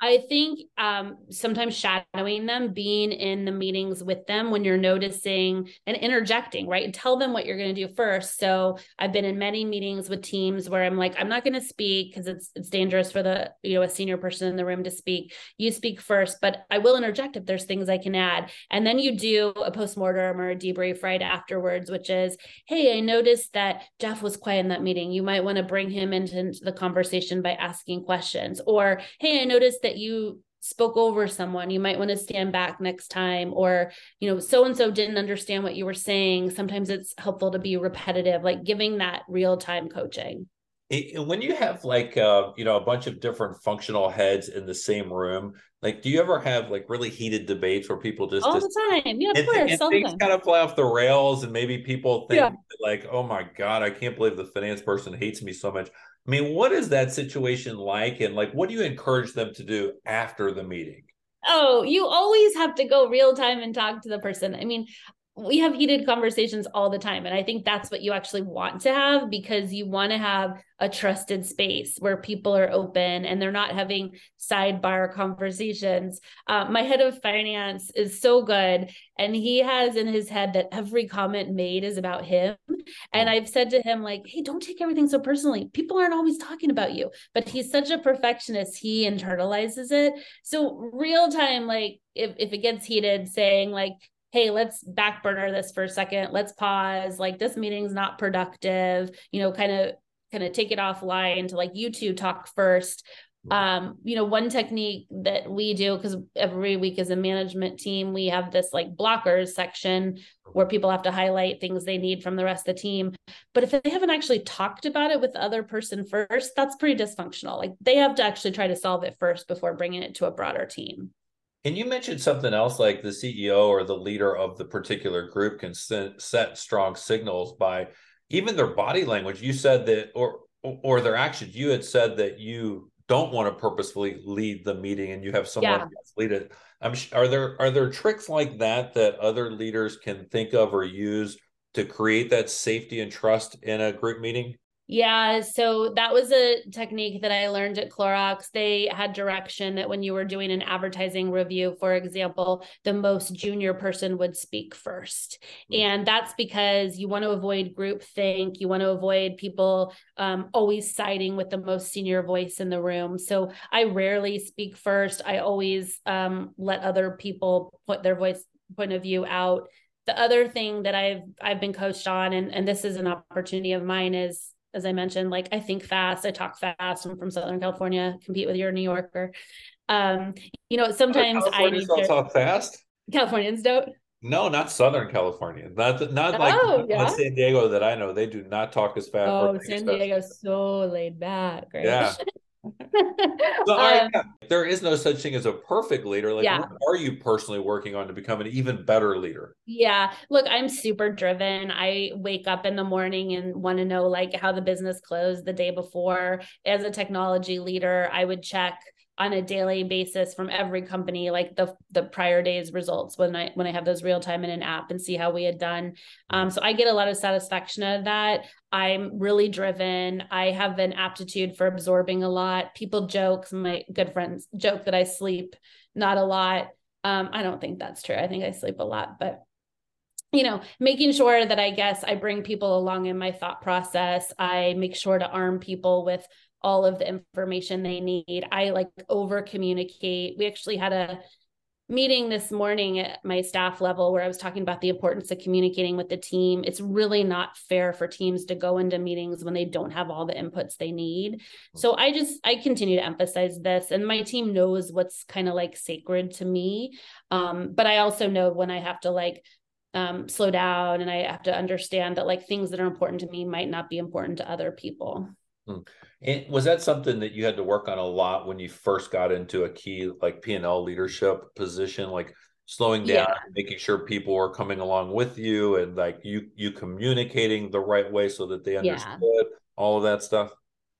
I 0.03 0.25
think 0.27 0.59
um, 0.77 1.15
sometimes 1.29 1.77
shadowing 1.77 2.45
them, 2.45 2.73
being 2.73 3.13
in 3.13 3.45
the 3.45 3.53
meetings 3.53 4.03
with 4.03 4.27
them 4.27 4.51
when 4.51 4.65
you're 4.65 4.75
noticing 4.75 5.69
and 5.87 5.95
interjecting, 5.95 6.67
right? 6.67 6.83
And 6.83 6.93
tell 6.93 7.15
them 7.15 7.31
what 7.31 7.45
you're 7.45 7.57
going 7.57 7.73
to 7.73 7.87
do 7.87 7.93
first. 7.93 8.37
So 8.37 8.79
I've 8.99 9.13
been 9.13 9.23
in 9.23 9.39
many 9.39 9.63
meetings 9.63 10.09
with 10.09 10.21
teams 10.21 10.69
where 10.69 10.83
I'm 10.83 10.97
like, 10.97 11.15
I'm 11.17 11.29
not 11.29 11.45
going 11.45 11.53
to 11.53 11.61
speak 11.61 12.11
because 12.13 12.27
it's 12.27 12.51
it's 12.53 12.67
dangerous 12.67 13.13
for 13.13 13.23
the 13.23 13.51
you 13.63 13.75
know 13.75 13.83
a 13.83 13.89
senior 13.89 14.17
person 14.17 14.49
in 14.49 14.57
the 14.57 14.65
room 14.65 14.83
to 14.83 14.91
speak. 14.91 15.33
You 15.57 15.71
speak 15.71 16.01
first, 16.01 16.39
but 16.41 16.65
I 16.69 16.79
will 16.79 16.97
interject 16.97 17.37
if 17.37 17.45
there's 17.45 17.63
things 17.63 17.87
I 17.87 17.97
can 17.97 18.13
add. 18.13 18.51
And 18.69 18.85
then 18.85 18.99
you 18.99 19.17
do 19.17 19.53
a 19.55 19.71
postmortem 19.71 20.41
or 20.41 20.49
a 20.49 20.55
debrief 20.57 21.01
right 21.01 21.21
afterwards, 21.21 21.89
which 21.89 22.09
is, 22.09 22.35
hey, 22.67 22.97
I 22.97 22.99
noticed 22.99 23.53
that 23.53 23.83
Jeff 23.99 24.21
was 24.21 24.35
quiet 24.35 24.59
in 24.59 24.67
that 24.67 24.83
meeting. 24.83 25.13
You 25.13 25.23
might 25.23 25.45
want 25.45 25.59
to 25.59 25.63
bring 25.63 25.89
him 25.89 26.11
into 26.11 26.53
the 26.61 26.73
conversation 26.73 27.41
by 27.41 27.53
asking 27.53 28.03
questions, 28.03 28.59
or 28.67 28.99
hey, 29.21 29.41
I 29.41 29.45
noticed 29.45 29.81
that 29.83 29.92
that 29.93 29.99
you 29.99 30.39
spoke 30.59 30.95
over 30.95 31.27
someone 31.27 31.69
you 31.69 31.79
might 31.79 31.99
want 31.99 32.09
to 32.09 32.17
stand 32.17 32.51
back 32.51 32.79
next 32.79 33.09
time 33.09 33.53
or 33.53 33.91
you 34.19 34.29
know 34.31 34.39
so 34.39 34.63
and 34.63 34.77
so 34.77 34.89
didn't 34.89 35.17
understand 35.17 35.61
what 35.61 35.75
you 35.75 35.85
were 35.85 35.93
saying 35.93 36.49
sometimes 36.49 36.89
it's 36.89 37.13
helpful 37.17 37.51
to 37.51 37.59
be 37.59 37.75
repetitive 37.75 38.43
like 38.43 38.63
giving 38.63 38.99
that 38.99 39.23
real 39.27 39.57
time 39.57 39.89
coaching 39.89 40.47
when 41.15 41.41
you 41.41 41.55
have 41.55 41.83
like 41.83 42.17
uh, 42.17 42.51
you 42.55 42.63
know 42.63 42.77
a 42.77 42.81
bunch 42.81 43.07
of 43.07 43.19
different 43.19 43.61
functional 43.63 44.09
heads 44.09 44.47
in 44.47 44.65
the 44.65 44.73
same 44.73 45.11
room 45.11 45.53
like 45.81 46.01
do 46.01 46.09
you 46.09 46.21
ever 46.21 46.39
have 46.39 46.69
like 46.69 46.85
really 46.87 47.09
heated 47.09 47.45
debates 47.45 47.89
where 47.89 47.97
people 47.97 48.27
just 48.27 48.45
all 48.45 48.53
just, 48.53 48.67
the 48.67 49.01
time 49.03 49.19
yeah 49.19 49.31
of 49.31 49.37
and, 49.37 49.47
course 49.47 49.71
and 49.71 49.89
things 49.89 50.15
kind 50.19 50.31
of 50.31 50.43
fly 50.43 50.61
off 50.61 50.77
the 50.77 50.85
rails 50.85 51.43
and 51.43 51.51
maybe 51.51 51.79
people 51.79 52.25
think 52.29 52.39
yeah. 52.39 52.51
like 52.81 53.05
oh 53.11 53.23
my 53.23 53.45
god 53.57 53.83
i 53.83 53.89
can't 53.89 54.15
believe 54.15 54.37
the 54.37 54.45
finance 54.45 54.81
person 54.81 55.13
hates 55.13 55.41
me 55.41 55.51
so 55.51 55.71
much 55.71 55.89
i 56.27 56.31
mean 56.31 56.53
what 56.53 56.71
is 56.71 56.89
that 56.89 57.11
situation 57.13 57.77
like 57.77 58.21
and 58.21 58.35
like 58.35 58.51
what 58.53 58.69
do 58.69 58.75
you 58.75 58.81
encourage 58.81 59.33
them 59.33 59.53
to 59.53 59.63
do 59.63 59.93
after 60.05 60.51
the 60.51 60.63
meeting 60.63 61.03
Oh, 61.45 61.83
you 61.83 62.05
always 62.05 62.55
have 62.55 62.75
to 62.75 62.85
go 62.85 63.09
real 63.09 63.35
time 63.35 63.59
and 63.59 63.75
talk 63.75 64.01
to 64.03 64.09
the 64.09 64.19
person. 64.19 64.55
I 64.55 64.63
mean, 64.63 64.87
we 65.35 65.59
have 65.59 65.73
heated 65.73 66.05
conversations 66.05 66.67
all 66.73 66.89
the 66.89 66.97
time 66.97 67.25
and 67.25 67.33
i 67.33 67.41
think 67.41 67.65
that's 67.65 67.89
what 67.89 68.01
you 68.01 68.11
actually 68.11 68.41
want 68.41 68.81
to 68.81 68.93
have 68.93 69.29
because 69.29 69.73
you 69.73 69.87
want 69.87 70.11
to 70.11 70.17
have 70.17 70.61
a 70.83 70.89
trusted 70.89 71.45
space 71.45 71.95
where 71.99 72.17
people 72.17 72.53
are 72.53 72.69
open 72.69 73.23
and 73.23 73.41
they're 73.41 73.53
not 73.53 73.71
having 73.71 74.11
sidebar 74.37 75.13
conversations. 75.13 76.19
Uh, 76.45 76.65
my 76.65 76.81
head 76.81 76.99
of 76.99 77.21
finance 77.21 77.89
is 77.95 78.19
so 78.19 78.41
good 78.41 78.89
and 79.17 79.33
he 79.33 79.59
has 79.59 79.95
in 79.95 80.07
his 80.07 80.27
head 80.27 80.51
that 80.53 80.67
every 80.73 81.07
comment 81.07 81.55
made 81.55 81.85
is 81.85 81.97
about 81.97 82.25
him. 82.25 82.57
And 83.13 83.29
i've 83.29 83.47
said 83.47 83.69
to 83.69 83.81
him 83.81 84.03
like 84.03 84.23
hey 84.25 84.41
don't 84.41 84.61
take 84.61 84.81
everything 84.81 85.07
so 85.07 85.19
personally. 85.19 85.69
People 85.71 85.99
aren't 85.99 86.13
always 86.13 86.37
talking 86.37 86.69
about 86.69 86.93
you. 86.93 87.11
But 87.33 87.47
he's 87.47 87.71
such 87.71 87.89
a 87.89 87.97
perfectionist 87.97 88.77
he 88.77 89.09
internalizes 89.09 89.89
it. 89.91 90.13
So 90.43 90.75
real 90.91 91.29
time 91.29 91.65
like 91.65 92.01
if, 92.13 92.35
if 92.37 92.51
it 92.51 92.57
gets 92.57 92.85
heated 92.85 93.29
saying 93.29 93.71
like 93.71 93.93
hey 94.33 94.49
let's 94.49 94.83
back 94.83 95.21
burner 95.21 95.51
this 95.51 95.71
for 95.71 95.83
a 95.83 95.89
second. 95.89 96.33
Let's 96.33 96.53
pause. 96.53 97.19
Like 97.19 97.37
this 97.37 97.55
meeting's 97.55 97.93
not 97.93 98.17
productive 98.17 99.11
you 99.31 99.39
know 99.39 99.53
kind 99.53 99.71
of 99.71 99.91
kind 100.31 100.43
of 100.43 100.51
take 100.51 100.71
it 100.71 100.79
offline 100.79 101.47
to 101.49 101.55
like 101.55 101.71
you 101.75 101.91
two 101.91 102.13
talk 102.13 102.49
first. 102.55 103.05
Um 103.51 103.97
you 104.03 104.15
know 104.15 104.23
one 104.23 104.49
technique 104.49 105.05
that 105.11 105.51
we 105.51 105.75
do 105.75 105.95
because 105.95 106.17
every 106.35 106.77
week 106.77 106.97
as 106.97 107.11
a 107.11 107.15
management 107.15 107.79
team 107.79 108.11
we 108.11 108.27
have 108.27 108.51
this 108.51 108.69
like 108.73 108.95
blockers 108.95 109.49
section 109.49 110.17
where 110.53 110.65
people 110.65 110.89
have 110.89 111.03
to 111.03 111.11
highlight 111.11 111.61
things 111.61 111.85
they 111.85 111.97
need 111.97 112.23
from 112.23 112.35
the 112.35 112.43
rest 112.43 112.67
of 112.67 112.75
the 112.75 112.81
team. 112.81 113.13
But 113.53 113.63
if 113.63 113.71
they 113.71 113.89
haven't 113.89 114.09
actually 114.09 114.39
talked 114.39 114.85
about 114.85 115.11
it 115.11 115.21
with 115.21 115.33
the 115.33 115.43
other 115.43 115.61
person 115.61 116.07
first 116.07 116.53
that's 116.55 116.75
pretty 116.77 117.01
dysfunctional. 117.03 117.59
Like 117.59 117.73
they 117.81 117.97
have 117.97 118.15
to 118.15 118.23
actually 118.23 118.53
try 118.53 118.65
to 118.67 118.75
solve 118.75 119.03
it 119.03 119.17
first 119.19 119.47
before 119.47 119.75
bringing 119.75 120.01
it 120.01 120.15
to 120.15 120.25
a 120.25 120.31
broader 120.31 120.65
team 120.65 121.11
and 121.65 121.77
you 121.77 121.85
mentioned 121.85 122.21
something 122.21 122.53
else 122.53 122.77
like 122.77 123.01
the 123.01 123.09
CEO 123.09 123.67
or 123.67 123.83
the 123.83 123.95
leader 123.95 124.35
of 124.35 124.57
the 124.57 124.65
particular 124.65 125.29
group 125.29 125.59
can 125.59 125.73
set 125.73 126.57
strong 126.57 126.95
signals 126.95 127.55
by 127.57 127.87
even 128.29 128.55
their 128.55 128.75
body 128.75 129.05
language. 129.05 129.41
You 129.41 129.53
said 129.53 129.85
that, 129.85 130.11
or 130.13 130.39
or 130.61 131.01
their 131.01 131.15
actions. 131.15 131.55
You 131.55 131.69
had 131.69 131.83
said 131.83 132.17
that 132.17 132.39
you 132.39 132.91
don't 133.07 133.31
want 133.31 133.47
to 133.47 133.59
purposefully 133.59 134.21
lead 134.25 134.65
the 134.65 134.75
meeting, 134.75 135.11
and 135.11 135.23
you 135.23 135.31
have 135.31 135.47
someone 135.47 135.79
yeah. 135.79 135.85
else 135.85 136.13
lead 136.17 136.31
it. 136.31 136.51
I'm, 136.81 136.95
are 137.13 137.27
there 137.27 137.61
are 137.61 137.71
there 137.71 137.89
tricks 137.89 138.27
like 138.27 138.59
that 138.59 138.93
that 138.95 139.19
other 139.19 139.51
leaders 139.51 139.97
can 139.97 140.27
think 140.31 140.53
of 140.53 140.73
or 140.73 140.83
use 140.83 141.37
to 141.75 141.85
create 141.85 142.29
that 142.31 142.49
safety 142.49 142.99
and 142.99 143.11
trust 143.11 143.55
in 143.63 143.79
a 143.79 143.93
group 143.93 144.19
meeting? 144.19 144.55
Yeah, 144.87 145.39
so 145.39 145.93
that 145.95 146.11
was 146.11 146.29
a 146.33 146.61
technique 146.69 147.21
that 147.21 147.31
I 147.31 147.47
learned 147.47 147.77
at 147.77 147.89
Clorox. 147.89 148.51
They 148.53 148.89
had 148.91 149.13
direction 149.13 149.75
that 149.75 149.87
when 149.87 150.03
you 150.03 150.13
were 150.13 150.25
doing 150.25 150.51
an 150.51 150.61
advertising 150.61 151.31
review, 151.31 151.77
for 151.79 151.93
example, 151.93 152.65
the 152.83 152.93
most 152.93 153.33
junior 153.33 153.73
person 153.73 154.17
would 154.17 154.35
speak 154.35 154.75
1st 154.75 155.37
mm-hmm. 155.37 155.75
And 155.75 156.05
that's 156.05 156.33
because 156.33 156.97
you 156.97 157.07
want 157.07 157.23
to 157.23 157.31
avoid 157.31 157.75
groupthink. 157.75 158.59
You 158.59 158.67
want 158.67 158.81
to 158.81 158.89
avoid 158.89 159.37
people 159.37 159.93
um, 160.17 160.49
always 160.53 160.93
siding 160.93 161.37
with 161.37 161.49
the 161.49 161.57
most 161.57 161.91
senior 161.91 162.21
voice 162.21 162.59
in 162.59 162.69
the 162.69 162.81
room. 162.81 163.17
So 163.17 163.51
I 163.71 163.85
rarely 163.85 164.37
speak 164.37 164.75
first. 164.75 165.21
I 165.25 165.37
always 165.37 165.97
um, 166.05 166.51
let 166.57 166.81
other 166.81 167.11
people 167.11 167.79
put 167.87 168.03
their 168.03 168.15
voice 168.15 168.43
point 168.75 168.91
of 168.91 169.03
view 169.03 169.25
out. 169.25 169.69
The 170.07 170.19
other 170.19 170.49
thing 170.49 170.83
that 170.83 170.95
I've 170.95 171.21
I've 171.41 171.61
been 171.61 171.71
coached 171.71 172.07
on, 172.09 172.33
and, 172.33 172.53
and 172.53 172.67
this 172.67 172.83
is 172.83 172.97
an 172.97 173.07
opportunity 173.07 173.71
of 173.71 173.83
mine, 173.83 174.13
is 174.13 174.52
as 174.73 174.85
I 174.85 174.91
mentioned, 174.91 175.29
like 175.29 175.49
I 175.51 175.59
think 175.59 175.83
fast, 175.83 176.25
I 176.25 176.31
talk 176.31 176.57
fast. 176.57 177.05
I'm 177.05 177.17
from 177.17 177.31
Southern 177.31 177.59
California, 177.59 178.17
compete 178.23 178.47
with 178.47 178.55
your 178.55 178.71
New 178.71 178.81
Yorker. 178.81 179.31
Um, 179.89 180.33
you 180.69 180.77
know, 180.77 180.91
sometimes 180.91 181.43
I 181.51 181.69
need 181.69 181.87
don't 181.87 182.01
to 182.01 182.07
talk 182.07 182.31
fast. 182.31 182.83
Californians 183.11 183.61
don't. 183.61 183.89
No, 184.21 184.47
not 184.47 184.71
Southern 184.71 185.11
California. 185.11 185.69
Not 185.75 186.13
not 186.13 186.39
like 186.39 186.55
oh, 186.57 186.85
yeah? 186.87 187.07
San 187.07 187.35
Diego 187.35 187.67
that 187.67 187.83
I 187.83 187.95
know. 187.95 188.13
They 188.13 188.25
do 188.25 188.43
not 188.43 188.71
talk 188.71 188.95
as 188.95 189.09
fast. 189.09 189.29
Oh, 189.29 189.59
San 189.63 189.85
Diego's 189.85 190.39
so 190.39 190.85
laid 190.85 191.19
back, 191.19 191.65
right? 191.73 191.83
Yeah. 191.83 192.13
so, 193.65 193.77
um, 193.77 194.09
there 194.49 194.65
is 194.65 194.81
no 194.81 194.95
such 194.95 195.17
thing 195.17 195.35
as 195.35 195.45
a 195.45 195.51
perfect 195.51 196.05
leader. 196.05 196.33
Like, 196.33 196.45
yeah. 196.45 196.59
what 196.59 196.79
are 196.87 196.95
you 196.95 197.17
personally 197.17 197.59
working 197.59 197.95
on 197.95 198.07
to 198.07 198.13
become 198.13 198.39
an 198.41 198.47
even 198.47 198.85
better 198.85 199.17
leader? 199.17 199.55
Yeah. 199.65 200.13
Look, 200.29 200.45
I'm 200.49 200.69
super 200.69 201.09
driven. 201.09 201.71
I 201.71 202.11
wake 202.15 202.47
up 202.47 202.65
in 202.65 202.75
the 202.75 202.83
morning 202.83 203.33
and 203.33 203.55
want 203.55 203.79
to 203.79 203.85
know 203.85 204.07
like 204.07 204.33
how 204.33 204.51
the 204.51 204.61
business 204.61 205.01
closed 205.01 205.45
the 205.45 205.53
day 205.53 205.71
before. 205.71 206.41
As 206.65 206.83
a 206.83 206.91
technology 206.91 207.59
leader, 207.59 208.09
I 208.11 208.23
would 208.23 208.43
check 208.43 208.79
on 209.17 209.33
a 209.33 209.41
daily 209.41 209.83
basis 209.83 210.33
from 210.33 210.49
every 210.49 210.81
company 210.81 211.29
like 211.29 211.55
the 211.55 211.75
the 211.91 212.01
prior 212.01 212.41
day's 212.41 212.73
results 212.73 213.15
when 213.15 213.35
i 213.35 213.51
when 213.53 213.67
i 213.67 213.71
have 213.71 213.85
those 213.85 214.01
real 214.01 214.19
time 214.19 214.43
in 214.43 214.49
an 214.49 214.63
app 214.63 214.89
and 214.89 214.99
see 214.99 215.15
how 215.15 215.31
we 215.31 215.43
had 215.43 215.59
done. 215.59 215.93
Um, 216.29 216.49
so 216.49 216.61
i 216.63 216.73
get 216.73 216.87
a 216.87 216.93
lot 216.93 217.07
of 217.07 217.17
satisfaction 217.17 217.83
out 217.83 217.99
of 217.99 218.05
that. 218.05 218.45
I'm 218.71 219.19
really 219.19 219.49
driven. 219.49 220.23
I 220.31 220.51
have 220.51 220.79
an 220.79 220.93
aptitude 220.93 221.55
for 221.55 221.67
absorbing 221.67 222.23
a 222.23 222.29
lot. 222.29 222.73
People 222.73 223.07
joke 223.07 223.51
my 223.51 223.83
good 223.93 224.13
friends 224.13 224.47
joke 224.57 224.85
that 224.85 224.95
i 224.95 225.03
sleep 225.03 225.55
not 225.93 226.17
a 226.17 226.23
lot. 226.23 226.69
Um, 227.03 227.29
i 227.33 227.43
don't 227.43 227.61
think 227.61 227.79
that's 227.79 228.01
true. 228.01 228.15
I 228.15 228.27
think 228.27 228.43
i 228.43 228.51
sleep 228.51 228.79
a 228.79 228.83
lot 228.83 229.19
but 229.19 229.43
you 230.33 230.41
know, 230.41 230.61
making 230.79 231.11
sure 231.13 231.45
that 231.45 231.59
I 231.59 231.69
guess 231.69 232.03
I 232.03 232.15
bring 232.15 232.41
people 232.41 232.75
along 232.75 233.05
in 233.05 233.19
my 233.19 233.31
thought 233.31 233.61
process. 233.61 234.33
I 234.39 234.73
make 234.75 234.95
sure 234.95 235.19
to 235.19 235.29
arm 235.29 235.59
people 235.59 236.03
with 236.03 236.25
all 236.63 236.85
of 236.85 236.99
the 236.99 237.07
information 237.07 237.83
they 237.83 237.99
need. 237.99 238.45
I 238.51 238.69
like 238.69 238.89
over 239.09 239.41
communicate. 239.41 240.37
We 240.37 240.47
actually 240.47 240.77
had 240.77 240.93
a 240.93 241.19
meeting 241.89 242.29
this 242.29 242.49
morning 242.49 242.99
at 242.99 243.23
my 243.25 243.41
staff 243.41 243.81
level 243.81 244.13
where 244.13 244.23
I 244.23 244.27
was 244.27 244.37
talking 244.37 244.61
about 244.61 244.79
the 244.79 244.89
importance 244.89 245.29
of 245.31 245.39
communicating 245.39 245.97
with 245.97 246.07
the 246.07 246.17
team. 246.17 246.63
It's 246.65 246.79
really 246.79 247.23
not 247.23 247.57
fair 247.57 247.91
for 247.91 248.07
teams 248.07 248.45
to 248.45 248.55
go 248.55 248.77
into 248.77 248.97
meetings 248.97 249.43
when 249.43 249.53
they 249.53 249.65
don't 249.65 249.91
have 249.91 250.09
all 250.09 250.25
the 250.25 250.33
inputs 250.33 250.77
they 250.77 250.91
need. 250.91 251.41
So 251.75 251.95
I 251.95 252.11
just 252.13 252.39
I 252.45 252.55
continue 252.55 252.95
to 252.97 253.05
emphasize 253.05 253.59
this 253.59 253.91
and 253.91 254.07
my 254.07 254.21
team 254.21 254.53
knows 254.53 254.91
what's 254.91 255.25
kind 255.25 255.49
of 255.49 255.55
like 255.55 255.75
sacred 255.75 256.31
to 256.35 256.45
me. 256.45 256.97
Um, 257.31 257.73
but 257.75 257.85
I 257.85 257.97
also 257.97 258.29
know 258.29 258.51
when 258.53 258.71
I 258.71 258.79
have 258.79 259.01
to 259.01 259.11
like 259.11 259.43
um, 259.93 260.29
slow 260.29 260.49
down 260.49 261.01
and 261.01 261.11
I 261.11 261.29
have 261.29 261.43
to 261.43 261.55
understand 261.55 262.17
that 262.17 262.25
like 262.25 262.47
things 262.47 262.71
that 262.71 262.79
are 262.79 262.87
important 262.87 263.21
to 263.21 263.29
me 263.29 263.45
might 263.45 263.69
not 263.69 263.89
be 263.89 263.97
important 263.97 264.37
to 264.37 264.49
other 264.49 264.71
people. 264.71 265.29
Hmm. 265.67 265.79
And 266.21 266.49
was 266.49 266.65
that 266.65 266.81
something 266.81 267.19
that 267.19 267.33
you 267.33 267.45
had 267.45 267.57
to 267.57 267.63
work 267.63 267.87
on 267.87 267.97
a 267.97 268.05
lot 268.05 268.47
when 268.47 268.59
you 268.59 268.69
first 268.69 269.11
got 269.11 269.31
into 269.31 269.63
a 269.63 269.69
key 269.69 270.09
like 270.21 270.41
P 270.41 270.55
and 270.55 270.65
L 270.65 270.83
leadership 270.83 271.55
position, 271.55 272.09
like 272.09 272.33
slowing 272.65 273.01
down, 273.01 273.27
yeah. 273.29 273.35
making 273.55 273.77
sure 273.77 273.99
people 273.99 274.33
were 274.33 274.53
coming 274.53 274.79
along 274.79 275.13
with 275.13 275.37
you, 275.37 275.77
and 275.77 275.95
like 275.95 276.19
you 276.23 276.49
you 276.55 276.71
communicating 276.71 277.71
the 277.71 277.79
right 277.79 278.11
way 278.11 278.29
so 278.29 278.45
that 278.47 278.63
they 278.63 278.77
understood 278.77 279.19
yeah. 279.21 279.43
all 279.75 279.97
of 279.97 280.03
that 280.03 280.23
stuff? 280.23 280.51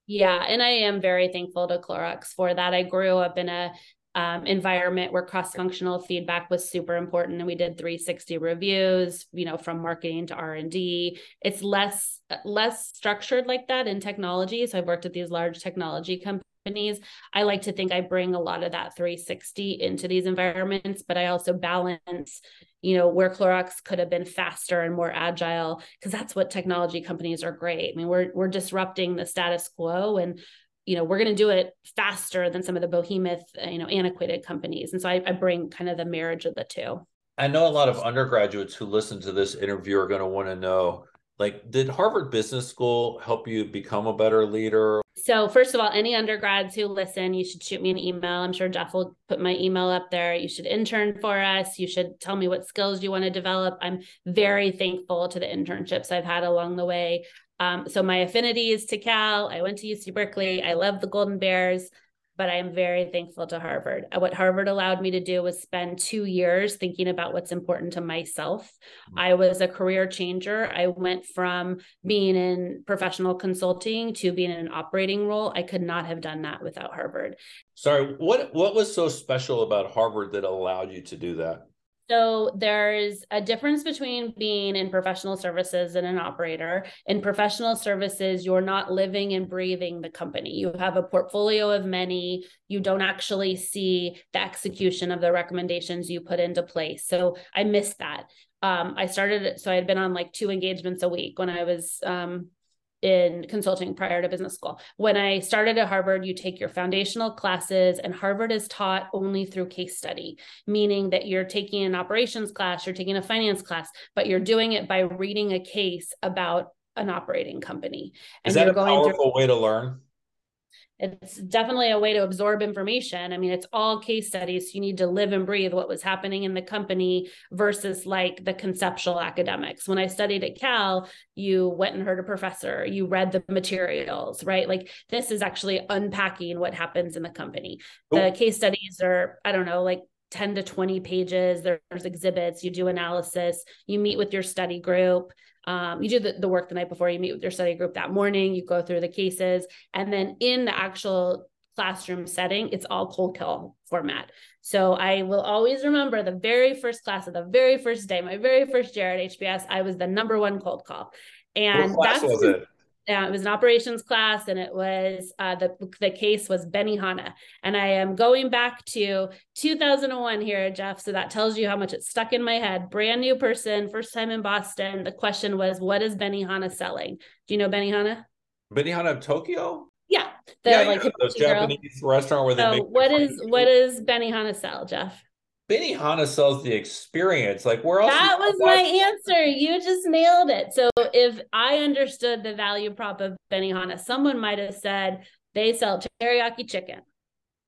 Yeah, 0.08 0.44
and 0.48 0.62
I 0.62 0.70
am 0.70 1.02
very 1.02 1.30
thankful 1.30 1.68
to 1.70 1.80
Clorox 1.80 2.28
for 2.28 2.54
that. 2.54 2.74
I 2.74 2.84
grew 2.84 3.18
up 3.18 3.38
in 3.38 3.48
a 3.48 3.72
um, 4.16 4.46
environment 4.46 5.12
where 5.12 5.26
cross-functional 5.26 6.00
feedback 6.00 6.50
was 6.50 6.70
super 6.70 6.96
important. 6.96 7.38
And 7.38 7.48
we 7.48 7.56
did 7.56 7.78
360 7.78 8.38
reviews 8.38 9.26
you 9.34 9.46
know 9.46 9.58
from 9.58 9.82
marketing 9.82 10.28
to 10.28 10.36
r&d 10.36 11.20
it's 11.42 11.62
less 11.62 12.20
less 12.46 12.90
structured 12.90 13.48
like 13.48 13.68
that 13.68 13.88
in 13.88 14.00
technology. 14.00 14.66
So 14.68 14.78
i've 14.78 14.86
worked 14.86 15.06
at 15.06 15.14
these 15.14 15.30
large 15.30 15.60
technology 15.60 16.20
companies. 16.20 17.00
I 17.34 17.44
like 17.44 17.64
to 17.64 17.74
think 17.74 17.92
i 17.92 18.02
bring 18.02 18.36
a 18.36 18.40
lot 18.40 18.64
of 18.64 18.72
that 18.72 18.96
360 18.96 19.82
into 19.82 20.08
these 20.08 20.26
environments 20.26 21.04
but 21.06 21.18
i 21.18 21.26
also 21.26 21.52
balance 21.52 22.42
you 22.84 22.98
know 22.98 23.08
where 23.08 23.30
Clorox 23.30 23.84
could 23.84 24.00
have 24.00 24.10
been 24.10 24.26
faster 24.26 24.82
and 24.82 24.94
more 24.94 25.12
agile 25.12 25.82
because 26.00 26.12
that's 26.12 26.36
what 26.36 26.52
technology 26.52 27.02
companies 27.02 27.42
are 27.42 27.52
great. 27.52 27.94
I 27.94 27.98
mean, 27.98 28.10
we're 28.10 28.32
we're 28.36 28.50
disrupting 28.50 29.16
the 29.16 29.26
status 29.26 29.70
quo 29.76 30.18
and 30.18 30.40
you 30.86 30.96
know, 30.96 31.04
we're 31.04 31.18
going 31.18 31.30
to 31.30 31.36
do 31.36 31.50
it 31.50 31.72
faster 31.96 32.50
than 32.50 32.64
some 32.64 32.76
of 32.76 32.82
the 32.82 32.88
behemoth, 32.88 33.44
uh, 33.64 33.70
you 33.70 33.78
know, 33.78 33.88
antiquated 33.88 34.46
companies. 34.46 34.94
And 34.94 35.02
so 35.02 35.10
I, 35.10 35.22
I 35.26 35.32
bring 35.32 35.70
kind 35.70 35.90
of 35.90 35.98
the 35.98 36.06
marriage 36.06 36.46
of 36.46 36.56
the 36.56 36.66
two. 36.66 37.06
I 37.38 37.48
know 37.48 37.68
a 37.68 37.70
lot 37.70 37.90
of 37.90 38.02
undergraduates 38.02 38.76
who 38.76 38.86
listen 38.86 39.20
to 39.22 39.32
this 39.32 39.56
interview 39.56 39.98
are 39.98 40.08
going 40.08 40.22
to 40.22 40.28
want 40.28 40.48
to 40.50 40.56
know 40.56 41.06
like 41.40 41.72
did 41.72 41.90
harvard 41.90 42.30
business 42.30 42.68
school 42.68 43.20
help 43.20 43.48
you 43.48 43.66
become 43.66 44.06
a 44.06 44.16
better 44.16 44.46
leader? 44.46 45.02
So 45.16 45.48
first 45.48 45.74
of 45.74 45.82
all 45.82 45.90
any 45.92 46.16
undergrads 46.16 46.76
who 46.76 46.86
listen 46.86 47.34
you 47.34 47.44
should 47.44 47.64
shoot 47.64 47.82
me 47.82 47.90
an 47.90 47.98
email. 47.98 48.42
I'm 48.42 48.54
sure 48.54 48.70
jeff 48.70 48.94
will 48.94 49.16
put 49.28 49.42
my 49.42 49.56
email 49.56 49.90
up 49.90 50.12
there. 50.12 50.36
You 50.36 50.48
should 50.48 50.68
intern 50.68 51.18
for 51.22 51.40
us. 51.40 51.80
You 51.80 51.88
should 51.88 52.20
tell 52.20 52.36
me 52.36 52.48
what 52.48 52.68
skills 52.68 53.02
you 53.02 53.10
want 53.10 53.24
to 53.24 53.32
develop. 53.32 53.80
I'm 53.82 54.02
very 54.28 54.72
thankful 54.72 55.28
to 55.30 55.40
the 55.40 55.48
internships 55.48 56.12
i've 56.12 56.24
had 56.24 56.44
along 56.44 56.76
the 56.76 56.86
way 56.86 57.26
um, 57.64 57.90
so 57.90 58.04
my 58.04 58.18
affinity 58.18 58.70
is 58.70 58.86
to 58.88 58.98
Cal. 58.98 59.48
I 59.48 59.62
went 59.62 59.78
to 59.80 59.88
UC 59.88 60.14
Berkeley. 60.14 60.62
I 60.62 60.74
love 60.74 61.00
the 61.00 61.08
Golden 61.08 61.40
Bears, 61.40 61.90
but 62.36 62.50
I 62.50 62.56
am 62.56 62.74
very 62.74 63.06
thankful 63.06 63.48
to 63.48 63.60
Harvard. 63.60 64.06
Uh, 64.12 64.20
what 64.20 64.34
Harvard 64.34 64.68
allowed 64.68 65.02
me 65.02 65.12
to 65.12 65.20
do 65.20 65.42
was 65.42 65.62
spend 65.62 66.00
two 66.00 66.26
years 66.26 66.76
thinking 66.76 67.08
about 67.08 67.32
what's 67.34 67.54
important 67.54 67.94
to 67.94 68.02
myself. 68.02 68.64
Mm-hmm. 68.66 69.20
I 69.20 69.34
was 69.36 69.62
a 69.62 69.68
career 69.68 70.08
changer. 70.08 70.70
I 70.76 70.88
went 70.88 71.26
from 71.26 71.78
being 72.06 72.36
in 72.36 72.84
professional 72.86 73.36
consulting 73.36 74.14
to 74.16 74.34
being 74.34 74.52
in 74.52 74.60
an 74.60 74.74
operating 74.74 75.26
role. 75.26 75.54
I 75.56 75.64
could 75.64 75.82
not 75.82 76.06
have 76.06 76.22
done 76.22 76.42
that 76.42 76.62
without 76.62 76.94
Harvard. 76.94 77.38
Sorry, 77.76 78.16
what 78.18 78.54
what 78.54 78.76
was 78.76 78.94
so 78.94 79.08
special 79.08 79.64
about 79.64 79.92
Harvard 79.92 80.34
that 80.34 80.44
allowed 80.44 80.92
you 80.92 81.02
to 81.04 81.18
do 81.18 81.36
that? 81.36 81.68
So 82.10 82.52
there's 82.58 83.24
a 83.32 83.40
difference 83.40 83.84
between 83.84 84.34
being 84.38 84.76
in 84.76 84.90
professional 84.90 85.38
services 85.38 85.96
and 85.96 86.06
an 86.06 86.20
operator. 86.20 86.86
In 87.06 87.22
professional 87.22 87.78
services, 87.78 88.46
you're 88.46 88.62
not 88.62 88.92
living 88.92 89.34
and 89.34 89.50
breathing 89.50 90.02
the 90.02 90.10
company. 90.10 90.52
You 90.52 90.74
have 90.78 90.98
a 90.98 91.04
portfolio 91.04 91.72
of 91.72 91.86
many. 91.86 92.46
You 92.68 92.82
don't 92.82 93.02
actually 93.02 93.56
see 93.56 94.22
the 94.34 94.42
execution 94.42 95.12
of 95.12 95.22
the 95.22 95.32
recommendations 95.32 96.10
you 96.10 96.22
put 96.22 96.42
into 96.42 96.62
place. 96.62 97.08
So 97.08 97.38
I 97.56 97.64
missed 97.64 98.00
that. 98.00 98.26
Um, 98.62 98.96
I 98.98 99.06
started, 99.06 99.60
so 99.60 99.72
I 99.72 99.76
had 99.76 99.88
been 99.88 99.98
on 99.98 100.14
like 100.14 100.34
two 100.34 100.52
engagements 100.52 101.04
a 101.04 101.10
week 101.10 101.40
when 101.40 101.50
I 101.50 101.64
was 101.64 102.00
um, 102.06 102.48
in 103.04 103.46
consulting 103.50 103.94
prior 103.94 104.22
to 104.22 104.30
business 104.30 104.56
school. 104.56 104.80
When 104.96 105.18
I 105.18 105.40
started 105.40 105.78
at 105.78 105.90
Harvard, 105.90 106.26
you 106.26 106.34
take 106.34 106.60
your 106.60 106.70
foundational 106.70 107.32
classes, 107.32 108.00
and 108.00 108.16
Harvard 108.16 108.52
is 108.52 108.68
taught 108.70 109.10
only 109.14 109.46
through 109.46 109.68
case 109.68 109.98
study, 109.98 110.40
meaning 110.66 111.10
that 111.10 111.28
you're 111.28 111.44
taking 111.44 111.84
an 111.84 111.96
operations 111.96 112.54
class, 112.54 112.86
you're 112.86 112.96
taking 112.96 113.18
a 113.18 113.22
finance 113.22 113.62
class, 113.62 113.90
but 114.16 114.26
you're 114.26 114.40
doing 114.40 114.72
it 114.72 114.88
by 114.88 115.00
reading 115.00 115.52
a 115.52 115.60
case 115.60 116.14
about 116.24 116.70
an 116.96 117.10
operating 117.10 117.60
company. 117.60 118.14
And 118.46 118.52
is 118.52 118.56
that 118.56 118.70
a 118.70 118.74
powerful 118.74 119.12
through- 119.12 119.34
way 119.36 119.48
to 119.48 119.56
learn? 119.56 120.00
It's 121.00 121.38
definitely 121.38 121.92
a 121.92 122.00
way 122.00 122.14
to 122.14 122.24
absorb 122.24 122.62
information. 122.62 123.34
I 123.34 123.38
mean, 123.38 123.52
it's 123.52 123.66
all 123.74 124.00
case 124.00 124.28
studies. 124.28 124.74
you 124.76 124.82
need 124.82 125.00
to 125.00 125.08
live 125.08 125.34
and 125.34 125.46
breathe 125.46 125.74
what 125.74 125.90
was 125.90 126.04
happening 126.04 126.44
in 126.44 126.54
the 126.54 126.62
company 126.62 127.30
versus 127.52 128.06
like 128.06 128.46
the 128.46 128.54
conceptual 128.54 129.20
academics. 129.20 129.88
When 129.88 129.98
I 129.98 130.08
studied 130.08 130.44
at 130.44 130.60
Cal, 130.60 131.10
you 131.36 131.68
went 131.68 131.96
and 131.96 132.04
heard 132.04 132.20
a 132.20 132.24
professor, 132.24 132.86
you 132.86 133.08
read 133.08 133.32
the 133.32 133.44
materials, 133.50 134.44
right? 134.44 134.70
Like 134.70 134.92
this 135.10 135.32
is 135.32 135.42
actually 135.42 135.82
unpacking 135.90 136.60
what 136.60 136.74
happens 136.74 137.18
in 137.18 137.24
the 137.24 137.30
company. 137.30 137.80
Oh. 138.12 138.24
The 138.24 138.32
case 138.32 138.56
studies 138.56 139.02
are, 139.04 139.40
I 139.44 139.52
don't 139.52 139.66
know, 139.66 139.84
like 139.84 140.02
10 140.34 140.56
to 140.56 140.64
20 140.64 141.00
pages. 141.00 141.62
There's 141.62 142.06
exhibits, 142.06 142.64
you 142.64 142.72
do 142.72 142.88
analysis, 142.88 143.64
you 143.86 144.00
meet 144.00 144.18
with 144.18 144.34
your 144.34 144.44
study 144.44 144.80
group. 144.80 145.32
Um, 145.66 146.04
you 146.04 146.10
do 146.10 146.20
the, 146.20 146.34
the 146.40 146.50
work 146.50 146.68
the 146.68 146.76
night 146.76 146.90
before 146.90 147.10
you 147.10 147.20
meet 147.20 147.32
with 147.32 147.42
your 147.42 147.52
study 147.52 147.76
group 147.76 147.94
that 147.94 148.12
morning, 148.12 148.54
you 148.54 148.66
go 148.66 148.82
through 148.82 149.00
the 149.00 149.08
cases, 149.08 149.66
and 149.94 150.12
then 150.12 150.36
in 150.42 150.66
the 150.66 150.78
actual 150.78 151.46
classroom 151.78 152.28
setting, 152.28 152.70
it's 152.70 152.86
all 152.90 153.08
cold 153.08 153.38
call 153.38 153.78
format. 153.86 154.30
So 154.62 154.94
I 154.94 155.22
will 155.22 155.40
always 155.40 155.86
remember 155.86 156.22
the 156.22 156.34
very 156.34 156.74
first 156.76 157.04
class 157.04 157.28
of 157.28 157.34
the 157.34 157.46
very 157.46 157.78
first 157.78 158.10
day, 158.10 158.20
my 158.22 158.38
very 158.38 158.66
first 158.66 158.96
year 158.98 159.14
at 159.14 159.32
HBS, 159.32 159.66
I 159.70 159.84
was 159.84 159.96
the 159.98 160.08
number 160.08 160.38
one 160.38 160.60
cold 160.60 160.84
call. 160.86 161.14
And 161.56 161.96
that's 162.02 162.24
was 162.24 162.44
it? 162.44 162.66
Uh, 163.10 163.26
it 163.28 163.32
was 163.32 163.42
an 163.42 163.48
operations 163.48 164.02
class 164.02 164.48
and 164.48 164.58
it 164.58 164.74
was 164.74 165.34
uh, 165.38 165.56
the, 165.56 165.76
the 166.00 166.10
case 166.10 166.48
was 166.48 166.66
Benihana. 166.66 167.34
And 167.62 167.76
I 167.76 167.88
am 167.88 168.16
going 168.16 168.50
back 168.50 168.86
to 168.86 169.30
2001 169.56 170.42
here, 170.42 170.72
Jeff. 170.72 171.02
So 171.02 171.12
that 171.12 171.30
tells 171.30 171.58
you 171.58 171.68
how 171.68 171.76
much 171.76 171.94
it 171.94 172.04
stuck 172.04 172.32
in 172.32 172.42
my 172.44 172.56
head. 172.56 172.90
Brand 172.90 173.22
new 173.22 173.36
person, 173.36 173.90
first 173.90 174.14
time 174.14 174.30
in 174.30 174.42
Boston. 174.42 175.04
The 175.04 175.12
question 175.12 175.58
was, 175.58 175.82
what 175.82 176.02
is 176.02 176.16
Benihana 176.16 176.72
selling? 176.72 177.18
Do 177.48 177.54
you 177.54 177.58
know 177.58 177.70
Benihana? 177.70 178.24
Benihana 178.74 179.12
of 179.12 179.20
Tokyo? 179.20 179.90
Yeah. 180.08 180.30
The, 180.64 180.70
yeah, 180.70 180.82
like, 180.84 181.04
yeah, 181.04 181.10
the 181.20 181.36
Japanese 181.38 182.00
restaurant 182.02 182.46
where 182.46 182.56
they 182.56 182.64
so 182.64 182.72
make 182.72 182.84
what 182.84 183.12
is 183.12 183.42
what 183.48 183.68
is 183.68 184.02
Benihana 184.02 184.56
sell, 184.56 184.86
Jeff? 184.86 185.22
Benihana 185.74 186.28
sells 186.28 186.64
the 186.64 186.74
experience. 186.74 187.66
Like 187.66 187.84
where 187.84 188.02
else? 188.02 188.12
That 188.12 188.40
was 188.40 188.56
my 188.60 188.74
answer. 188.76 189.46
You 189.46 189.82
just 189.82 190.08
nailed 190.08 190.50
it. 190.50 190.74
So 190.74 190.90
if 190.96 191.42
I 191.52 191.78
understood 191.78 192.44
the 192.44 192.54
value 192.54 192.92
prop 192.92 193.22
of 193.22 193.36
Benny 193.50 193.74
Benihana, 193.74 194.00
someone 194.00 194.40
might 194.40 194.60
have 194.60 194.76
said 194.76 195.26
they 195.54 195.74
sell 195.74 196.02
teriyaki 196.22 196.70
chicken. 196.70 197.02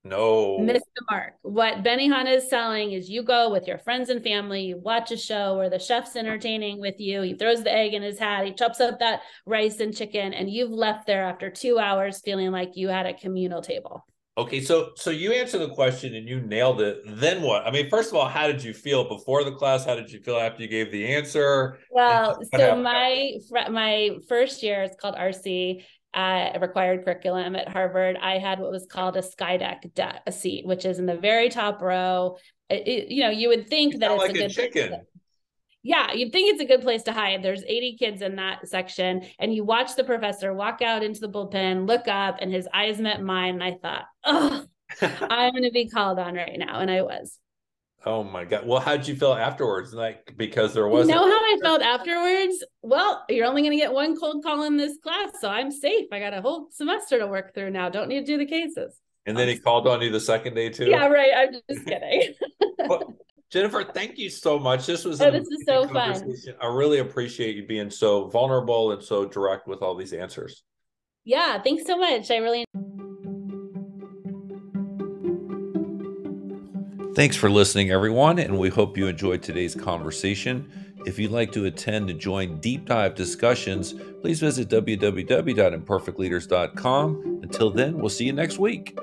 No. 0.04 0.60
Missed 0.60 0.86
the 0.96 1.06
mark. 1.10 1.34
What 1.42 1.84
Benny 1.84 2.08
Benihana 2.08 2.36
is 2.36 2.48
selling 2.48 2.92
is 2.92 3.10
you 3.10 3.24
go 3.24 3.50
with 3.50 3.68
your 3.68 3.80
friends 3.80 4.10
and 4.10 4.24
family, 4.24 4.66
you 4.66 4.78
watch 4.78 5.10
a 5.12 5.18
show 5.18 5.58
where 5.58 5.70
the 5.70 5.80
chef's 5.80 6.16
entertaining 6.16 6.80
with 6.80 7.00
you. 7.00 7.24
He 7.24 7.34
throws 7.34 7.64
the 7.64 7.74
egg 7.74 7.96
in 7.96 8.04
his 8.04 8.20
hat, 8.20 8.46
he 8.46 8.54
chops 8.54 8.80
up 8.80 9.00
that 9.00 9.22
rice 9.48 9.80
and 9.80 9.96
chicken, 9.96 10.34
and 10.34 10.48
you've 10.48 10.70
left 10.70 11.08
there 11.08 11.26
after 11.26 11.50
two 11.50 11.80
hours 11.80 12.22
feeling 12.24 12.52
like 12.52 12.76
you 12.76 12.88
had 12.88 13.08
a 13.08 13.16
communal 13.16 13.64
table. 13.64 14.06
Okay, 14.38 14.60
so 14.60 14.92
so 14.96 15.12
you 15.12 15.32
answered 15.32 15.60
the 15.60 15.70
question 15.70 16.14
and 16.14 16.28
you 16.28 16.42
nailed 16.42 16.82
it. 16.82 17.02
Then 17.06 17.42
what? 17.42 17.66
I 17.66 17.72
mean, 17.72 17.90
first 17.90 18.10
of 18.10 18.16
all, 18.16 18.28
how 18.28 18.48
did 18.48 18.62
you 18.62 18.74
feel 18.74 19.08
before 19.08 19.46
the 19.46 19.54
class? 19.54 19.86
How 19.86 19.96
did 19.96 20.12
you 20.12 20.20
feel 20.20 20.38
after 20.38 20.62
you 20.62 20.68
gave 20.68 20.92
the 20.92 21.06
answer? 21.16 21.80
Well, 21.90 22.38
so 22.54 22.76
my 22.76 23.32
my 23.70 24.10
first 24.28 24.62
year, 24.62 24.84
it's 24.84 24.98
called 25.00 25.16
RC, 25.16 25.86
uh, 26.14 26.50
required 26.60 27.06
curriculum 27.06 27.56
at 27.56 27.70
Harvard. 27.70 28.18
I 28.22 28.38
had 28.38 28.60
what 28.60 28.72
was 28.72 28.86
called 28.90 29.16
a 29.16 29.22
Skydeck 29.22 29.94
de- 29.94 30.22
a 30.28 30.32
seat, 30.34 30.66
which 30.66 30.84
is 30.84 31.00
in 31.00 31.06
the 31.06 31.16
very 31.16 31.48
top 31.48 31.82
row. 31.82 32.38
It, 32.70 32.88
it, 32.88 33.12
you 33.12 33.24
know, 33.24 33.30
you 33.30 33.48
would 33.48 33.70
think 33.70 33.94
You 33.94 34.00
that 34.00 34.12
it's 34.12 34.20
like 34.20 34.36
a 34.36 34.40
a 34.40 34.48
good 34.48 34.50
chicken. 34.50 35.02
Yeah, 35.86 36.12
you'd 36.14 36.32
think 36.32 36.52
it's 36.52 36.62
a 36.62 36.66
good 36.66 36.82
place 36.82 37.04
to 37.04 37.14
hide. 37.14 37.44
There's 37.44 37.64
80 37.64 37.98
kids 37.98 38.22
in 38.24 38.38
that 38.38 38.68
section, 38.68 39.22
and 39.38 39.54
you 39.54 39.64
watch 39.64 39.96
the 39.96 40.04
professor 40.04 40.52
walk 40.52 40.82
out 40.82 41.04
into 41.04 41.20
the 41.20 41.30
bullpen, 41.30 41.88
look 41.88 42.08
up, 42.08 42.38
and 42.42 42.52
his 42.52 42.68
eyes 42.74 43.00
met 43.00 43.22
mine. 43.22 43.54
And 43.54 43.64
I 43.64 43.78
thought, 43.82 44.06
oh, 44.24 44.66
I'm 45.30 45.52
going 45.52 45.64
to 45.64 45.72
be 45.72 45.88
called 45.88 46.18
on 46.18 46.34
right 46.34 46.58
now. 46.58 46.80
And 46.80 46.90
I 46.90 47.04
was. 47.04 47.38
oh 48.04 48.24
my 48.24 48.46
god. 48.46 48.66
Well, 48.66 48.80
how'd 48.80 49.08
you 49.08 49.16
feel 49.16 49.34
afterwards? 49.34 49.94
Like 49.94 50.34
because 50.36 50.74
there 50.74 50.88
wasn't. 50.88 51.16
know 51.16 51.30
how 51.30 51.38
I 51.38 51.58
felt 51.64 51.82
afterwards? 51.84 52.64
Well, 52.82 53.24
you're 53.30 53.46
only 53.46 53.62
going 53.62 53.72
to 53.72 53.78
get 53.78 53.94
one 53.94 54.16
cold 54.18 54.44
call 54.44 54.64
in 54.64 54.78
this 54.78 54.98
class, 55.04 55.34
so 55.40 55.50
I'm 55.50 55.70
safe. 55.72 56.08
I 56.12 56.20
got 56.20 56.34
a 56.34 56.42
whole 56.42 56.70
semester 56.72 57.20
to 57.20 57.28
work 57.28 57.54
through 57.54 57.70
now. 57.72 57.90
Don't 57.90 58.10
need 58.10 58.22
to 58.22 58.26
do 58.26 58.38
the 58.40 58.46
cases. 58.48 59.00
and 59.28 59.38
then 59.38 59.48
he 59.48 59.58
called 59.60 59.88
on 59.88 60.02
you 60.02 60.10
the 60.12 60.20
second 60.20 60.56
day 60.56 60.70
too. 60.70 60.86
Yeah, 60.86 61.08
right. 61.08 61.32
I'm 61.36 61.54
just 61.70 61.86
kidding. 61.86 62.34
Well, 62.88 63.16
Jennifer, 63.52 63.84
thank 63.84 64.18
you 64.18 64.30
so 64.30 64.58
much. 64.60 64.86
This 64.86 65.04
was 65.06 65.22
Oh, 65.22 65.32
this 65.32 65.48
is 65.48 65.64
so 65.68 65.88
fun. 65.88 66.34
I 66.62 66.68
really 66.68 67.00
appreciate 67.00 67.56
you 67.56 67.66
being 67.66 67.90
so 67.90 68.28
vulnerable 68.28 68.92
and 68.92 69.02
so 69.04 69.26
direct 69.26 69.68
with 69.68 69.82
all 69.82 69.96
these 69.96 70.14
answers. 70.14 70.64
yeah, 71.24 71.62
thanks 71.62 71.86
so 71.86 71.98
much. 71.98 72.30
I 72.32 72.38
really 72.38 72.66
Thanks 77.16 77.38
for 77.38 77.50
listening, 77.50 77.92
everyone, 77.92 78.40
and 78.40 78.60
we 78.60 78.68
hope 78.68 78.98
you 78.98 79.08
enjoyed 79.08 79.42
today's 79.42 79.74
conversation. 79.74 80.70
If 81.06 81.18
you'd 81.18 81.32
like 81.32 81.54
to 81.54 81.64
attend 81.66 82.10
and 82.10 82.20
join 82.20 82.60
deep 82.60 82.84
dive 82.86 83.16
discussions, 83.16 83.94
please 84.22 84.42
visit 84.42 84.68
www.imperfectleaders.com. 84.68 87.40
Until 87.42 87.70
then, 87.70 87.98
we'll 87.98 88.10
see 88.10 88.26
you 88.26 88.34
next 88.34 88.60
week. 88.60 89.00